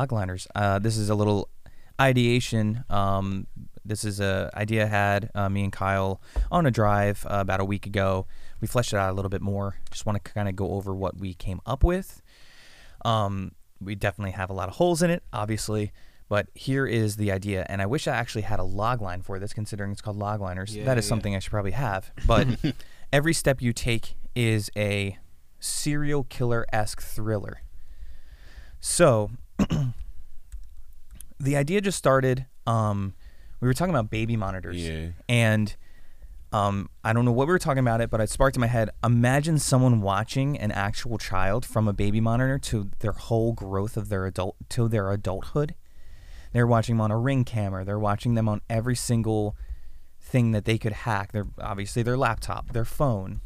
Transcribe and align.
logliners. 0.00 0.46
Uh, 0.54 0.78
this 0.78 0.96
is 0.96 1.10
a 1.10 1.14
little 1.14 1.48
ideation. 2.00 2.84
Um, 2.88 3.46
this 3.84 4.04
is 4.04 4.20
a 4.20 4.50
idea 4.54 4.84
I 4.84 4.88
had 4.88 5.30
uh, 5.34 5.48
me 5.48 5.64
and 5.64 5.72
Kyle 5.72 6.20
on 6.50 6.66
a 6.66 6.70
drive 6.70 7.26
uh, 7.26 7.38
about 7.40 7.60
a 7.60 7.64
week 7.64 7.86
ago. 7.86 8.26
We 8.60 8.68
fleshed 8.68 8.92
it 8.92 8.96
out 8.96 9.10
a 9.10 9.14
little 9.14 9.28
bit 9.28 9.42
more. 9.42 9.76
Just 9.90 10.06
want 10.06 10.22
to 10.22 10.32
kind 10.32 10.48
of 10.48 10.56
go 10.56 10.72
over 10.72 10.94
what 10.94 11.18
we 11.18 11.34
came 11.34 11.60
up 11.66 11.82
with. 11.82 12.22
Um, 13.04 13.52
we 13.80 13.94
definitely 13.94 14.32
have 14.32 14.50
a 14.50 14.52
lot 14.52 14.68
of 14.68 14.76
holes 14.76 15.02
in 15.02 15.10
it, 15.10 15.22
obviously. 15.32 15.92
But 16.28 16.46
here 16.54 16.86
is 16.86 17.16
the 17.16 17.32
idea, 17.32 17.66
and 17.68 17.82
I 17.82 17.86
wish 17.86 18.06
I 18.06 18.14
actually 18.14 18.42
had 18.42 18.60
a 18.60 18.64
log 18.64 19.02
line 19.02 19.20
for 19.20 19.40
this, 19.40 19.52
considering 19.52 19.90
it's 19.90 20.00
called 20.00 20.16
logliners. 20.16 20.72
Yeah, 20.72 20.84
that 20.84 20.96
is 20.96 21.04
yeah. 21.04 21.08
something 21.08 21.34
I 21.34 21.40
should 21.40 21.50
probably 21.50 21.72
have. 21.72 22.12
But 22.24 22.46
every 23.12 23.34
step 23.34 23.60
you 23.60 23.72
take 23.72 24.14
is 24.36 24.70
a 24.76 25.18
serial 25.58 26.22
killer 26.22 26.66
esque 26.72 27.02
thriller. 27.02 27.62
So 28.78 29.32
the 31.40 31.56
idea 31.56 31.80
just 31.80 31.98
started. 31.98 32.46
Um, 32.66 33.14
we 33.60 33.68
were 33.68 33.74
talking 33.74 33.94
about 33.94 34.10
baby 34.10 34.36
monitors, 34.36 34.76
Yeah. 34.76 35.08
and 35.28 35.74
um, 36.52 36.88
I 37.04 37.12
don't 37.12 37.24
know 37.24 37.32
what 37.32 37.46
we 37.46 37.52
were 37.52 37.58
talking 37.58 37.78
about 37.80 38.00
it, 38.00 38.10
but 38.10 38.20
it 38.20 38.28
sparked 38.30 38.56
in 38.56 38.60
my 38.60 38.66
head. 38.66 38.90
Imagine 39.04 39.58
someone 39.58 40.00
watching 40.00 40.58
an 40.58 40.72
actual 40.72 41.16
child 41.18 41.64
from 41.64 41.86
a 41.86 41.92
baby 41.92 42.20
monitor 42.20 42.58
to 42.58 42.90
their 43.00 43.12
whole 43.12 43.52
growth 43.52 43.96
of 43.96 44.08
their 44.08 44.26
adult 44.26 44.56
to 44.70 44.88
their 44.88 45.10
adulthood. 45.12 45.74
They're 46.52 46.66
watching 46.66 46.96
them 46.96 47.02
on 47.02 47.10
a 47.12 47.18
ring 47.18 47.44
camera. 47.44 47.84
They're 47.84 47.98
watching 47.98 48.34
them 48.34 48.48
on 48.48 48.60
every 48.68 48.96
single 48.96 49.56
thing 50.20 50.50
that 50.52 50.64
they 50.64 50.78
could 50.78 50.92
hack. 50.92 51.30
They're 51.32 51.46
obviously 51.60 52.02
their 52.02 52.16
laptop, 52.18 52.72
their 52.72 52.84
phone, 52.84 53.40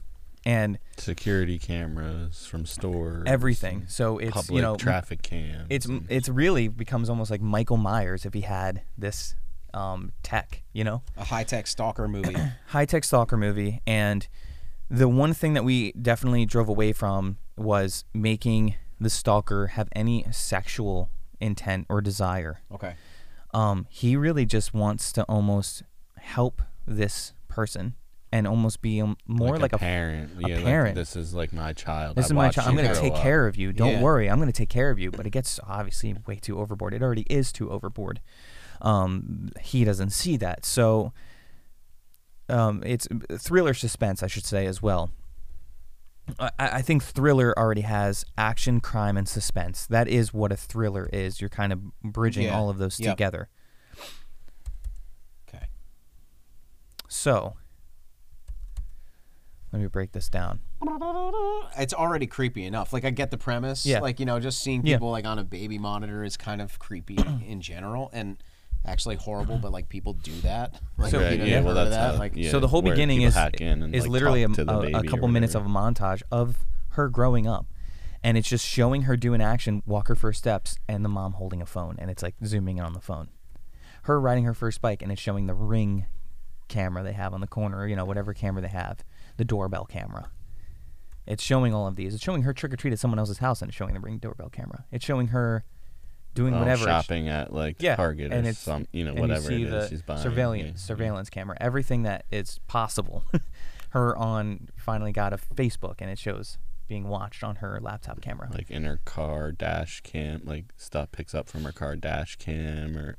and 0.46 0.78
Security 0.96 1.58
cameras 1.58 2.46
from 2.46 2.66
stores. 2.66 3.24
everything. 3.26 3.84
So 3.88 4.18
it's 4.18 4.32
public 4.32 4.56
you 4.56 4.62
know 4.62 4.76
traffic 4.76 5.22
cams. 5.22 5.66
it's 5.70 5.86
it's 6.08 6.28
really 6.28 6.68
becomes 6.68 7.08
almost 7.10 7.30
like 7.30 7.40
Michael 7.40 7.76
Myers 7.78 8.24
if 8.26 8.34
he 8.34 8.42
had 8.42 8.82
this 8.98 9.34
um, 9.74 10.12
tech, 10.22 10.62
you 10.72 10.84
know, 10.84 11.02
A 11.16 11.24
high 11.24 11.44
tech 11.44 11.66
stalker 11.66 12.06
movie. 12.08 12.36
high 12.68 12.84
tech 12.86 13.04
stalker 13.04 13.36
movie. 13.36 13.82
And 13.86 14.26
the 14.88 15.08
one 15.08 15.34
thing 15.34 15.54
that 15.54 15.64
we 15.64 15.92
definitely 15.92 16.46
drove 16.46 16.68
away 16.68 16.92
from 16.92 17.38
was 17.56 18.04
making 18.14 18.76
the 19.00 19.10
stalker 19.10 19.68
have 19.68 19.88
any 19.92 20.24
sexual 20.30 21.10
intent 21.40 21.86
or 21.88 22.00
desire. 22.00 22.60
Okay. 22.72 22.94
Um, 23.52 23.86
he 23.90 24.16
really 24.16 24.46
just 24.46 24.72
wants 24.74 25.12
to 25.12 25.24
almost 25.24 25.82
help 26.18 26.62
this 26.86 27.32
person 27.48 27.94
and 28.34 28.48
almost 28.48 28.82
be 28.82 29.00
um, 29.00 29.16
more 29.28 29.56
like, 29.58 29.72
a 29.72 29.78
parent. 29.78 30.32
a 30.44 30.48
yeah, 30.48 30.58
like, 30.82 30.94
this 30.96 31.14
is 31.14 31.34
like 31.34 31.52
my 31.52 31.72
child. 31.72 32.16
This 32.16 32.24
I 32.24 32.26
is 32.26 32.32
my 32.32 32.48
child. 32.48 32.68
I'm 32.68 32.74
going 32.76 32.92
to 32.92 33.00
take 33.00 33.12
up. 33.12 33.20
care 33.22 33.46
of 33.46 33.54
you. 33.54 33.72
Don't 33.72 33.92
Yeah. 33.92 34.00
worry. 34.02 34.28
I'm 34.28 34.38
going 34.38 34.50
to 34.50 34.52
take 34.52 34.68
care 34.70 34.90
of 34.90 34.98
you. 34.98 35.12
But 35.12 35.24
it 35.24 35.30
gets 35.30 35.60
obviously 35.64 36.16
way 36.26 36.34
too 36.36 36.58
overboard. 36.58 36.94
It 36.94 37.00
already 37.02 37.24
is 37.30 37.52
too 37.52 37.70
overboard. 37.70 38.20
Um, 38.82 39.50
he 39.60 39.84
doesn't 39.84 40.10
see 40.10 40.36
that. 40.38 40.64
So 40.66 41.12
um, 42.48 42.82
it's 42.84 43.06
thriller 43.38 43.72
suspense, 43.72 44.20
I 44.20 44.26
should 44.26 44.44
say, 44.44 44.66
as 44.66 44.82
well. 44.82 45.10
I, 46.40 46.50
I 46.58 46.82
think 46.82 47.04
thriller 47.04 47.56
already 47.56 47.82
has 47.82 48.24
action, 48.36 48.80
crime, 48.80 49.16
and 49.16 49.28
suspense. 49.28 49.86
That 49.86 50.08
is 50.08 50.34
what 50.34 50.50
a 50.50 50.56
thriller 50.56 51.08
is. 51.12 51.40
You're 51.40 51.50
kind 51.50 51.72
of 51.72 51.80
bridging 52.02 52.46
Yeah. 52.46 52.56
all 52.58 52.68
of 52.68 52.78
those 52.78 52.98
Yep. 52.98 53.12
together. 53.16 53.48
Okay. 55.48 55.66
So 57.08 57.54
let 59.74 59.80
me 59.82 59.88
break 59.88 60.12
this 60.12 60.28
down. 60.28 60.60
It's 61.76 61.92
already 61.92 62.26
creepy 62.28 62.64
enough. 62.64 62.92
Like 62.92 63.04
I 63.04 63.10
get 63.10 63.32
the 63.32 63.36
premise. 63.38 63.84
Yeah. 63.84 63.98
Like 63.98 64.20
you 64.20 64.26
know, 64.26 64.38
just 64.38 64.60
seeing 64.60 64.86
Yeah. 64.86 64.96
people 64.96 65.10
like 65.10 65.24
on 65.24 65.40
a 65.40 65.44
baby 65.44 65.78
monitor 65.78 66.22
is 66.22 66.36
kind 66.36 66.62
of 66.62 66.78
creepy 66.78 67.16
in 67.46 67.60
general, 67.60 68.08
and 68.12 68.36
actually 68.86 69.16
horrible. 69.16 69.58
But 69.58 69.72
like 69.72 69.88
people 69.88 70.12
do 70.12 70.32
that. 70.42 70.80
Like, 70.96 71.10
So- 71.10 71.18
you 71.18 71.24
Right, 71.26 71.38
know, 71.40 71.44
yeah, 71.44 71.60
well, 71.60 71.74
that's 71.74 71.90
that. 71.90 72.12
how- 72.14 72.18
like 72.20 72.36
yeah, 72.36 72.52
so 72.52 72.60
the 72.60 72.68
whole 72.68 72.82
beginning 72.82 73.22
is 73.22 73.34
hack 73.34 73.60
in 73.60 73.82
and, 73.82 73.94
is 73.96 74.04
like, 74.04 74.10
literally 74.12 74.44
a, 74.44 74.46
talk 74.46 74.56
to 74.58 74.64
the 74.64 74.96
a- 74.96 75.00
a 75.00 75.02
couple 75.04 75.26
minutes 75.26 75.56
of 75.56 75.66
a 75.66 75.68
montage 75.68 76.22
of 76.30 76.64
her 76.90 77.08
growing 77.08 77.48
up 77.48 77.66
and 78.22 78.38
it's 78.38 78.48
just 78.48 78.64
showing 78.64 79.02
her 79.02 79.16
doing 79.16 79.40
action 79.42 79.82
walk 79.86 80.06
her 80.06 80.14
first 80.14 80.38
steps 80.38 80.78
and 80.88 81.04
the 81.04 81.08
mom 81.08 81.32
holding 81.32 81.60
a 81.60 81.66
phone 81.66 81.96
and 81.98 82.08
it's 82.08 82.22
like 82.22 82.36
zooming 82.44 82.76
in 82.78 82.84
on 82.84 82.92
the 82.92 83.00
phone 83.00 83.26
her 84.02 84.20
riding 84.20 84.44
her 84.44 84.54
first 84.54 84.80
bike 84.80 85.02
and 85.02 85.10
it's 85.10 85.20
showing 85.20 85.46
the 85.48 85.54
ring 85.54 86.06
camera 86.68 87.02
they 87.02 87.12
have 87.12 87.34
on 87.34 87.40
the 87.40 87.48
corner 87.48 87.88
you 87.88 87.96
know 87.96 88.04
whatever 88.04 88.32
camera 88.32 88.62
they 88.62 88.68
have 88.68 88.98
the 89.36 89.44
doorbell 89.44 89.84
camera 89.84 90.30
it's 91.26 91.42
showing 91.42 91.72
all 91.74 91.86
of 91.86 91.96
these 91.96 92.14
it's 92.14 92.22
showing 92.22 92.42
her 92.42 92.52
trick-or-treat 92.52 92.92
at 92.92 92.98
someone 92.98 93.18
else's 93.18 93.38
house 93.38 93.62
and 93.62 93.68
it's 93.68 93.76
showing 93.76 93.94
the 93.94 94.00
ring 94.00 94.18
doorbell 94.18 94.48
camera 94.48 94.84
it's 94.92 95.04
showing 95.04 95.28
her 95.28 95.64
doing 96.34 96.54
Oh, 96.54 96.58
whatever 96.58 96.84
shopping 96.84 97.28
at 97.28 97.52
like 97.52 97.76
yeah, 97.80 97.96
Target 97.96 98.32
and 98.32 98.46
or 98.46 98.50
it's 98.50 98.58
some, 98.58 98.86
you 98.92 99.04
know, 99.04 99.14
whatever 99.14 99.52
you 99.52 99.68
it 99.68 99.70
the 99.70 99.88
she's 99.88 100.02
buying. 100.02 100.20
surveillance 100.20 100.80
yeah. 100.82 100.86
surveillance 100.86 101.30
camera, 101.30 101.56
everything 101.60 102.02
that 102.02 102.26
is 102.30 102.58
possible. 102.66 103.24
her 103.90 104.16
on 104.16 104.68
finally 104.76 105.12
got 105.12 105.32
a 105.32 105.36
Facebook 105.36 105.94
and 106.00 106.10
it 106.10 106.18
shows 106.18 106.58
being 106.88 107.08
watched 107.08 107.44
on 107.44 107.56
her 107.56 107.78
laptop 107.80 108.20
camera. 108.20 108.50
Like 108.52 108.70
in 108.70 108.82
her 108.84 109.00
car 109.04 109.52
dash 109.52 110.00
cam, 110.00 110.42
like 110.44 110.64
stuff 110.76 111.12
picks 111.12 111.34
up 111.34 111.48
from 111.48 111.62
her 111.62 111.72
car 111.72 111.94
dash 111.94 112.36
cam 112.36 112.98
or 112.98 113.16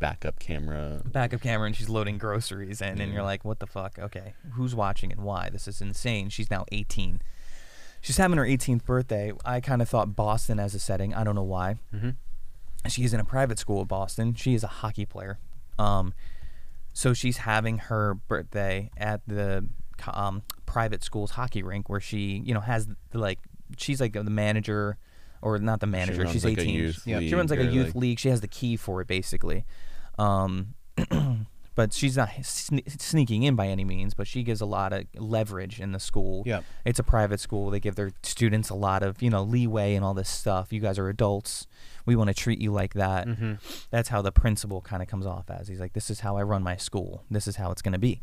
backup 0.00 0.38
camera. 0.40 1.02
Backup 1.04 1.40
camera 1.40 1.66
and 1.68 1.76
she's 1.76 1.88
loading 1.88 2.18
groceries 2.18 2.80
in 2.80 3.00
and 3.00 3.12
you're 3.12 3.22
like, 3.22 3.44
what 3.44 3.60
the 3.60 3.66
fuck? 3.66 3.98
Okay, 3.98 4.34
who's 4.54 4.74
watching 4.74 5.12
and 5.12 5.20
why? 5.22 5.48
This 5.50 5.68
is 5.68 5.80
insane. 5.80 6.28
She's 6.30 6.50
now 6.50 6.64
18. 6.72 7.20
She's 8.00 8.16
having 8.16 8.38
her 8.38 8.44
18th 8.44 8.84
birthday. 8.84 9.32
I 9.44 9.60
kind 9.60 9.80
of 9.82 9.88
thought 9.88 10.16
Boston 10.16 10.58
as 10.58 10.74
a 10.74 10.78
setting. 10.80 11.14
I 11.14 11.22
don't 11.22 11.34
know 11.34 11.42
why. 11.44 11.76
Mhm. 11.94 12.16
She's 12.88 13.12
in 13.12 13.20
a 13.20 13.24
private 13.24 13.58
school 13.58 13.82
in 13.82 13.86
Boston. 13.86 14.34
She 14.34 14.54
is 14.54 14.64
a 14.64 14.68
hockey 14.68 15.04
player. 15.04 15.38
Um, 15.78 16.14
so 16.94 17.12
she's 17.12 17.36
having 17.38 17.76
her 17.78 18.14
birthday 18.14 18.90
at 18.96 19.20
the 19.26 19.66
um, 20.14 20.42
private 20.64 21.04
school's 21.04 21.32
hockey 21.32 21.62
rink 21.62 21.90
where 21.90 22.00
she, 22.00 22.40
you 22.44 22.54
know, 22.54 22.60
has 22.60 22.88
the, 23.10 23.18
like 23.18 23.38
she's 23.76 24.00
like 24.00 24.14
the 24.14 24.24
manager 24.24 24.96
or 25.42 25.58
not 25.58 25.80
the 25.80 25.86
manager. 25.86 26.22
runs 26.22 26.32
she's 26.32 26.44
like 26.44 26.56
a 26.58 26.62
18. 26.62 26.74
youth 26.74 27.02
She 27.04 27.34
runs 27.34 27.50
like 27.50 27.60
a 27.60 27.66
youth 27.66 27.88
like- 27.88 27.94
league. 27.96 28.18
She 28.18 28.30
has 28.30 28.40
the 28.40 28.48
key 28.48 28.76
for 28.76 29.02
it 29.02 29.06
basically. 29.08 29.64
Um, 30.20 30.74
but 31.74 31.92
she's 31.92 32.16
not 32.16 32.28
sne- 32.40 33.00
sneaking 33.00 33.42
in 33.42 33.56
by 33.56 33.68
any 33.68 33.84
means, 33.84 34.12
but 34.14 34.26
she 34.26 34.42
gives 34.42 34.60
a 34.60 34.66
lot 34.66 34.92
of 34.92 35.04
leverage 35.14 35.80
in 35.80 35.92
the 35.92 36.00
school. 36.00 36.42
Yep. 36.44 36.64
It's 36.84 36.98
a 36.98 37.02
private 37.02 37.40
school. 37.40 37.70
They 37.70 37.80
give 37.80 37.94
their 37.94 38.10
students 38.22 38.70
a 38.70 38.74
lot 38.74 39.02
of, 39.02 39.22
you 39.22 39.30
know, 39.30 39.42
leeway 39.42 39.94
and 39.94 40.04
all 40.04 40.14
this 40.14 40.28
stuff. 40.28 40.72
You 40.72 40.80
guys 40.80 40.98
are 40.98 41.08
adults. 41.08 41.66
We 42.04 42.16
want 42.16 42.28
to 42.28 42.34
treat 42.34 42.60
you 42.60 42.72
like 42.72 42.94
that. 42.94 43.26
Mm-hmm. 43.26 43.54
That's 43.90 44.08
how 44.10 44.20
the 44.20 44.32
principal 44.32 44.80
kind 44.80 45.02
of 45.02 45.08
comes 45.08 45.26
off 45.26 45.48
as. 45.48 45.68
He's 45.68 45.80
like, 45.80 45.94
this 45.94 46.10
is 46.10 46.20
how 46.20 46.36
I 46.36 46.42
run 46.42 46.62
my 46.62 46.76
school. 46.76 47.24
This 47.30 47.46
is 47.46 47.56
how 47.56 47.70
it's 47.70 47.82
going 47.82 47.92
to 47.92 47.98
be. 47.98 48.20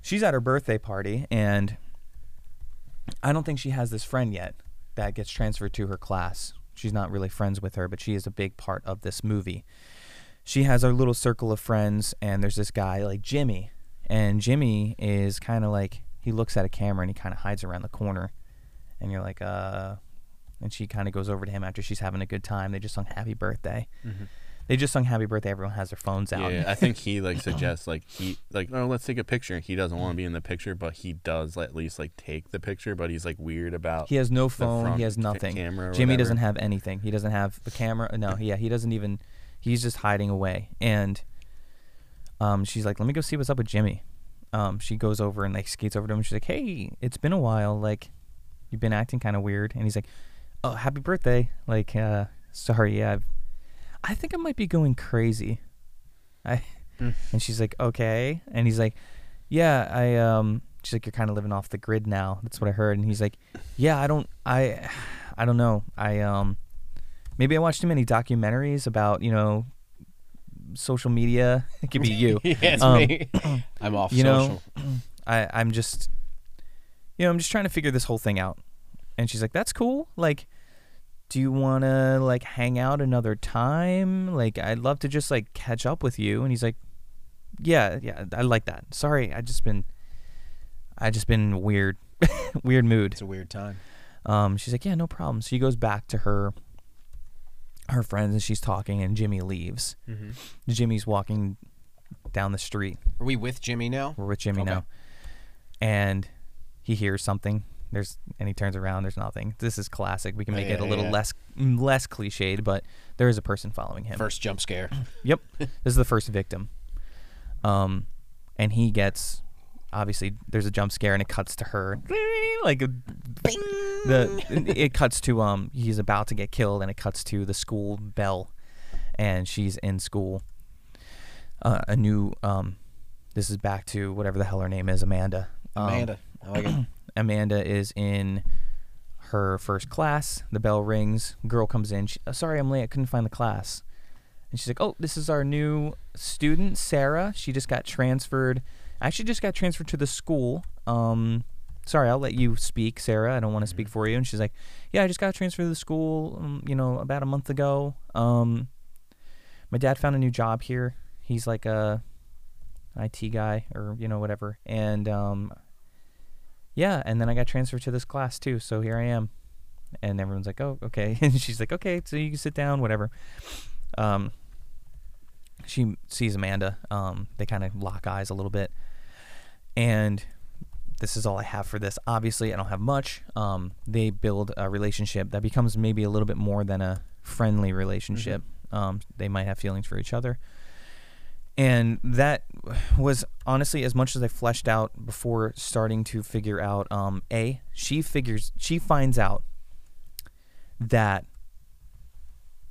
She's 0.00 0.22
at 0.22 0.32
her 0.32 0.40
birthday 0.40 0.78
party, 0.78 1.26
and 1.30 1.76
I 3.22 3.32
don't 3.32 3.44
think 3.44 3.58
she 3.58 3.70
has 3.70 3.90
this 3.90 4.04
friend 4.04 4.32
yet 4.32 4.54
that 4.94 5.14
gets 5.14 5.30
transferred 5.30 5.72
to 5.74 5.86
her 5.88 5.96
class. 5.96 6.52
She's 6.74 6.92
not 6.92 7.10
really 7.10 7.28
friends 7.28 7.60
with 7.60 7.74
her, 7.74 7.88
but 7.88 8.00
she 8.00 8.14
is 8.14 8.26
a 8.26 8.30
big 8.30 8.56
part 8.56 8.84
of 8.84 9.00
this 9.00 9.24
movie. 9.24 9.64
She 10.48 10.62
has 10.62 10.80
her 10.80 10.94
little 10.94 11.12
circle 11.12 11.52
of 11.52 11.60
friends, 11.60 12.14
and 12.22 12.42
there's 12.42 12.56
this 12.56 12.70
guy 12.70 13.04
like 13.04 13.20
Jimmy, 13.20 13.70
and 14.06 14.40
Jimmy 14.40 14.94
is 14.98 15.38
kind 15.38 15.62
of 15.62 15.70
like 15.70 16.00
he 16.18 16.32
looks 16.32 16.56
at 16.56 16.64
a 16.64 16.70
camera 16.70 17.02
and 17.02 17.10
he 17.10 17.14
kind 17.14 17.34
of 17.34 17.40
hides 17.40 17.62
around 17.62 17.82
the 17.82 17.90
corner, 17.90 18.30
and 18.98 19.12
you're 19.12 19.20
like, 19.20 19.42
uh, 19.42 19.96
and 20.62 20.72
she 20.72 20.86
kind 20.86 21.06
of 21.06 21.12
goes 21.12 21.28
over 21.28 21.44
to 21.44 21.52
him 21.52 21.62
after 21.62 21.82
she's 21.82 21.98
having 21.98 22.22
a 22.22 22.26
good 22.26 22.42
time. 22.42 22.72
They 22.72 22.78
just 22.78 22.94
sung 22.94 23.04
Happy 23.04 23.34
Birthday. 23.34 23.88
They 24.68 24.78
just 24.78 24.90
sung 24.90 25.04
Happy 25.04 25.26
Birthday. 25.26 25.50
Everyone 25.50 25.74
has 25.74 25.90
their 25.90 25.98
phones 25.98 26.32
out. 26.32 26.50
Yeah, 26.50 26.64
I 26.66 26.74
think 26.74 26.96
he 26.96 27.20
like 27.20 27.40
suggests 27.42 27.86
like 27.86 28.04
he 28.06 28.38
like 28.50 28.70
oh 28.72 28.86
let's 28.86 29.04
take 29.04 29.18
a 29.18 29.24
picture. 29.24 29.58
He 29.58 29.74
doesn't 29.74 29.98
want 29.98 30.12
to 30.12 30.16
be 30.16 30.24
in 30.24 30.32
the 30.32 30.40
picture, 30.40 30.74
but 30.74 30.94
he 30.94 31.12
does 31.12 31.58
at 31.58 31.74
least 31.74 31.98
like 31.98 32.16
take 32.16 32.52
the 32.52 32.58
picture. 32.58 32.94
But 32.94 33.10
he's 33.10 33.26
like 33.26 33.36
weird 33.38 33.74
about. 33.74 34.08
He 34.08 34.16
has 34.16 34.30
no 34.30 34.48
phone. 34.48 34.96
He 34.96 35.02
has 35.02 35.18
nothing. 35.18 35.56
camera 35.56 35.92
Jimmy 35.92 36.14
whatever. 36.14 36.22
doesn't 36.22 36.36
have 36.38 36.56
anything. 36.56 37.00
He 37.00 37.10
doesn't 37.10 37.32
have 37.32 37.62
the 37.64 37.70
camera. 37.70 38.16
No, 38.16 38.34
yeah, 38.40 38.56
he 38.56 38.70
doesn't 38.70 38.92
even. 38.92 39.18
He's 39.60 39.82
just 39.82 39.98
hiding 39.98 40.30
away. 40.30 40.70
And 40.80 41.20
um, 42.40 42.64
she's 42.64 42.84
like, 42.86 42.98
"Let 43.00 43.06
me 43.06 43.12
go 43.12 43.20
see 43.20 43.36
what's 43.36 43.50
up 43.50 43.58
with 43.58 43.66
Jimmy." 43.66 44.04
Um, 44.52 44.78
she 44.78 44.96
goes 44.96 45.20
over 45.20 45.44
and 45.44 45.52
like 45.54 45.68
skates 45.68 45.96
over 45.96 46.06
to 46.06 46.14
him. 46.14 46.22
She's 46.22 46.32
like, 46.32 46.44
"Hey, 46.44 46.92
it's 47.00 47.16
been 47.16 47.32
a 47.32 47.38
while. 47.38 47.78
Like, 47.78 48.10
you've 48.70 48.80
been 48.80 48.92
acting 48.92 49.20
kind 49.20 49.36
of 49.36 49.42
weird." 49.42 49.72
And 49.74 49.84
he's 49.84 49.96
like, 49.96 50.06
"Oh, 50.64 50.72
happy 50.72 51.00
birthday! 51.00 51.50
Like, 51.66 51.94
uh, 51.96 52.26
sorry, 52.52 52.98
yeah, 52.98 53.12
I've, 53.12 53.24
I 54.04 54.14
think 54.14 54.32
I 54.34 54.36
might 54.38 54.56
be 54.56 54.66
going 54.66 54.94
crazy." 54.94 55.60
I, 56.44 56.62
Mm. 57.00 57.14
and 57.30 57.40
she's 57.40 57.60
like, 57.60 57.76
"Okay," 57.78 58.42
and 58.50 58.66
he's 58.66 58.78
like, 58.78 58.94
"Yeah, 59.48 59.88
I 59.92 60.16
um." 60.16 60.62
She's 60.82 60.92
like, 60.94 61.06
"You're 61.06 61.12
kind 61.12 61.28
of 61.30 61.36
living 61.36 61.52
off 61.52 61.68
the 61.68 61.78
grid 61.78 62.06
now." 62.06 62.40
That's 62.42 62.60
what 62.60 62.68
I 62.68 62.72
heard. 62.72 62.98
And 62.98 63.06
he's 63.06 63.20
like, 63.20 63.36
"Yeah, 63.76 64.00
I 64.00 64.06
don't, 64.08 64.28
I, 64.46 64.88
I 65.38 65.44
don't 65.44 65.56
know. 65.56 65.84
I 65.96 66.20
um, 66.20 66.56
maybe 67.38 67.56
I 67.56 67.60
watched 67.60 67.80
too 67.80 67.86
many 67.86 68.04
documentaries 68.04 68.86
about 68.86 69.22
you 69.22 69.30
know, 69.32 69.66
social 70.74 71.10
media. 71.10 71.66
It 71.82 71.90
could 71.90 72.02
be 72.02 72.12
you. 72.12 72.40
yeah, 72.44 72.56
it's 72.62 72.82
Um, 72.82 72.98
me. 72.98 73.28
I'm 73.80 73.94
off 73.94 74.12
you 74.12 74.22
social. 74.24 74.62
know, 74.76 74.82
I, 75.26 75.48
I'm 75.52 75.70
just, 75.70 76.10
you 77.16 77.24
know, 77.24 77.30
I'm 77.30 77.38
just 77.38 77.50
trying 77.50 77.64
to 77.64 77.70
figure 77.70 77.90
this 77.90 78.04
whole 78.04 78.18
thing 78.18 78.38
out. 78.38 78.58
And 79.16 79.28
she's 79.30 79.42
like, 79.42 79.52
that's 79.52 79.72
cool. 79.72 80.08
Like, 80.16 80.46
do 81.28 81.40
you 81.40 81.50
want 81.52 81.82
to 81.84 82.18
like 82.20 82.42
hang 82.44 82.78
out 82.78 83.00
another 83.00 83.34
time? 83.34 84.34
Like, 84.34 84.58
I'd 84.58 84.78
love 84.78 84.98
to 85.00 85.08
just 85.08 85.30
like 85.30 85.52
catch 85.54 85.84
up 85.86 86.02
with 86.02 86.18
you. 86.18 86.42
And 86.42 86.50
he's 86.52 86.62
like, 86.62 86.76
yeah, 87.60 87.98
yeah, 88.00 88.24
I 88.32 88.42
like 88.42 88.64
that. 88.66 88.94
Sorry, 88.94 89.32
I 89.34 89.40
just 89.40 89.64
been, 89.64 89.84
I 90.96 91.10
just 91.10 91.26
been 91.26 91.60
weird, 91.60 91.96
weird 92.62 92.84
mood. 92.84 93.12
It's 93.12 93.20
a 93.20 93.26
weird 93.26 93.50
time. 93.50 93.78
Um, 94.24 94.56
she's 94.56 94.72
like, 94.72 94.84
yeah, 94.84 94.94
no 94.94 95.06
problem. 95.06 95.42
So 95.42 95.48
she 95.48 95.58
goes 95.58 95.74
back 95.76 96.06
to 96.08 96.18
her, 96.18 96.52
her 97.90 98.02
friends, 98.02 98.32
and 98.32 98.42
she's 98.42 98.60
talking, 98.60 99.02
and 99.02 99.16
Jimmy 99.16 99.40
leaves. 99.40 99.96
Mm-hmm. 100.08 100.30
Jimmy's 100.68 101.06
walking 101.06 101.56
down 102.32 102.52
the 102.52 102.58
street. 102.58 102.98
Are 103.20 103.24
we 103.26 103.36
with 103.36 103.60
Jimmy 103.60 103.88
now? 103.88 104.14
We're 104.16 104.26
with 104.26 104.38
Jimmy 104.40 104.62
Okay. 104.62 104.70
now, 104.70 104.84
and 105.80 106.28
he 106.82 106.94
hears 106.94 107.22
something. 107.22 107.64
There's 107.90 108.18
and 108.38 108.46
he 108.48 108.54
turns 108.54 108.76
around. 108.76 109.04
There's 109.04 109.16
nothing. 109.16 109.54
This 109.60 109.78
is 109.78 109.88
classic. 109.88 110.36
We 110.36 110.44
can 110.44 110.52
Yeah, 110.54 110.60
make 110.60 110.70
it 110.70 110.80
a 110.80 110.84
little 110.84 111.04
yeah. 111.06 111.10
less 111.10 111.32
less 111.56 112.06
cliched, 112.06 112.62
but 112.62 112.84
there 113.16 113.28
is 113.28 113.38
a 113.38 113.42
person 113.42 113.70
following 113.70 114.04
him. 114.04 114.18
First 114.18 114.42
jump 114.42 114.60
scare. 114.60 114.90
Yep. 115.24 115.40
this 115.58 115.68
is 115.86 115.96
the 115.96 116.04
first 116.04 116.28
victim. 116.28 116.68
Um, 117.64 118.06
and 118.58 118.74
he 118.74 118.90
gets 118.90 119.42
obviously 119.90 120.34
there's 120.46 120.66
a 120.66 120.70
jump 120.70 120.92
scare 120.92 121.14
and 121.14 121.22
it 121.22 121.28
cuts 121.28 121.56
to 121.56 121.64
her 121.64 121.98
like 122.62 122.82
a, 122.82 122.88
the 124.06 124.72
it 124.76 124.92
cuts 124.94 125.20
to 125.22 125.40
um 125.40 125.70
he's 125.74 125.98
about 125.98 126.26
to 126.28 126.34
get 126.34 126.50
killed 126.50 126.82
and 126.82 126.90
it 126.90 126.96
cuts 126.96 127.24
to 127.24 127.44
the 127.44 127.54
school 127.54 127.96
bell 128.00 128.50
and 129.16 129.48
she's 129.48 129.76
in 129.78 129.98
school. 129.98 130.42
Uh, 131.62 131.80
a 131.88 131.96
new 131.96 132.32
um 132.42 132.76
this 133.34 133.50
is 133.50 133.56
back 133.56 133.84
to 133.86 134.12
whatever 134.12 134.38
the 134.38 134.44
hell 134.44 134.60
her 134.60 134.68
name 134.68 134.88
is 134.88 135.02
Amanda. 135.02 135.48
Um, 135.76 135.88
Amanda. 135.88 136.18
I 136.44 136.48
like 136.50 136.64
it. 136.66 136.86
Amanda 137.16 137.66
is 137.68 137.92
in 137.96 138.42
her 139.30 139.58
first 139.58 139.90
class. 139.90 140.42
The 140.52 140.60
bell 140.60 140.82
rings. 140.82 141.36
Girl 141.46 141.66
comes 141.66 141.92
in. 141.92 142.06
She, 142.06 142.20
"Uh, 142.26 142.32
Sorry, 142.32 142.58
I'm 142.58 142.70
late. 142.70 142.82
I 142.82 142.86
couldn't 142.86 143.06
find 143.06 143.26
the 143.26 143.30
class. 143.30 143.82
And 144.50 144.58
she's 144.58 144.68
like, 144.68 144.80
"Oh, 144.80 144.96
this 144.98 145.16
is 145.16 145.28
our 145.28 145.44
new 145.44 145.94
student, 146.16 146.78
Sarah. 146.78 147.32
She 147.36 147.52
just 147.52 147.68
got 147.68 147.84
transferred. 147.84 148.62
Actually, 149.00 149.26
just 149.26 149.42
got 149.42 149.54
transferred 149.54 149.88
to 149.88 149.96
the 149.96 150.06
school. 150.06 150.64
Um, 150.86 151.44
sorry, 151.88 152.08
I'll 152.08 152.18
let 152.18 152.34
you 152.34 152.56
speak, 152.56 153.00
Sarah. 153.00 153.36
I 153.36 153.40
don't 153.40 153.52
want 153.52 153.62
to 153.62 153.68
speak 153.68 153.88
for 153.88 154.06
you." 154.06 154.16
And 154.16 154.26
she's 154.26 154.40
like, 154.40 154.52
"Yeah, 154.92 155.02
I 155.04 155.06
just 155.06 155.18
got 155.20 155.34
transferred 155.34 155.64
to 155.64 155.68
the 155.68 155.74
school. 155.74 156.38
Um, 156.40 156.62
you 156.66 156.74
know, 156.74 156.98
about 156.98 157.22
a 157.22 157.26
month 157.26 157.50
ago. 157.50 157.94
Um, 158.14 158.68
my 159.70 159.78
dad 159.78 159.98
found 159.98 160.16
a 160.16 160.18
new 160.18 160.30
job 160.30 160.62
here. 160.62 160.94
He's 161.20 161.46
like 161.46 161.66
a 161.66 162.02
IT 162.98 163.28
guy 163.32 163.66
or 163.74 163.96
you 163.98 164.08
know 164.08 164.18
whatever. 164.18 164.58
And 164.66 165.08
um, 165.08 165.52
yeah, 166.74 167.02
and 167.04 167.20
then 167.20 167.28
I 167.28 167.34
got 167.34 167.46
transferred 167.46 167.82
to 167.82 167.90
this 167.90 168.04
class 168.04 168.38
too. 168.38 168.58
So 168.58 168.80
here 168.80 168.98
I 168.98 169.04
am. 169.04 169.30
And 170.02 170.20
everyone's 170.20 170.46
like, 170.46 170.60
"Oh, 170.60 170.78
okay." 170.82 171.18
And 171.22 171.40
she's 171.40 171.60
like, 171.60 171.72
"Okay, 171.72 172.02
so 172.04 172.16
you 172.16 172.28
can 172.28 172.38
sit 172.38 172.54
down, 172.54 172.80
whatever." 172.80 173.10
Um, 173.96 174.32
she 175.66 175.96
sees 176.08 176.34
Amanda. 176.34 176.78
Um, 176.90 177.28
they 177.36 177.46
kind 177.46 177.64
of 177.64 177.74
lock 177.74 178.06
eyes 178.06 178.30
a 178.30 178.34
little 178.34 178.50
bit, 178.50 178.70
and 179.76 180.24
this 181.00 181.16
is 181.16 181.26
all 181.26 181.38
I 181.38 181.42
have 181.42 181.66
for 181.66 181.78
this. 181.78 181.98
Obviously, 182.06 182.52
I 182.52 182.56
don't 182.56 182.66
have 182.66 182.80
much. 182.80 183.22
Um, 183.36 183.72
they 183.86 184.10
build 184.10 184.52
a 184.56 184.68
relationship 184.68 185.30
that 185.30 185.42
becomes 185.42 185.76
maybe 185.76 186.02
a 186.02 186.10
little 186.10 186.26
bit 186.26 186.36
more 186.36 186.64
than 186.64 186.80
a 186.80 187.02
friendly 187.22 187.72
relationship. 187.72 188.42
Um, 188.72 189.00
they 189.16 189.28
might 189.28 189.44
have 189.44 189.58
feelings 189.58 189.86
for 189.86 189.98
each 189.98 190.12
other. 190.12 190.38
And 191.56 191.98
that 192.04 192.44
was 192.96 193.24
honestly 193.44 193.82
as 193.82 193.94
much 193.94 194.14
as 194.14 194.22
I 194.22 194.28
fleshed 194.28 194.68
out 194.68 194.92
before 195.04 195.52
starting 195.56 196.04
to 196.04 196.22
figure 196.22 196.60
out. 196.60 196.86
Um, 196.90 197.22
a 197.32 197.60
she 197.72 198.00
figures 198.00 198.52
she 198.56 198.78
finds 198.78 199.18
out 199.18 199.42
that 200.78 201.24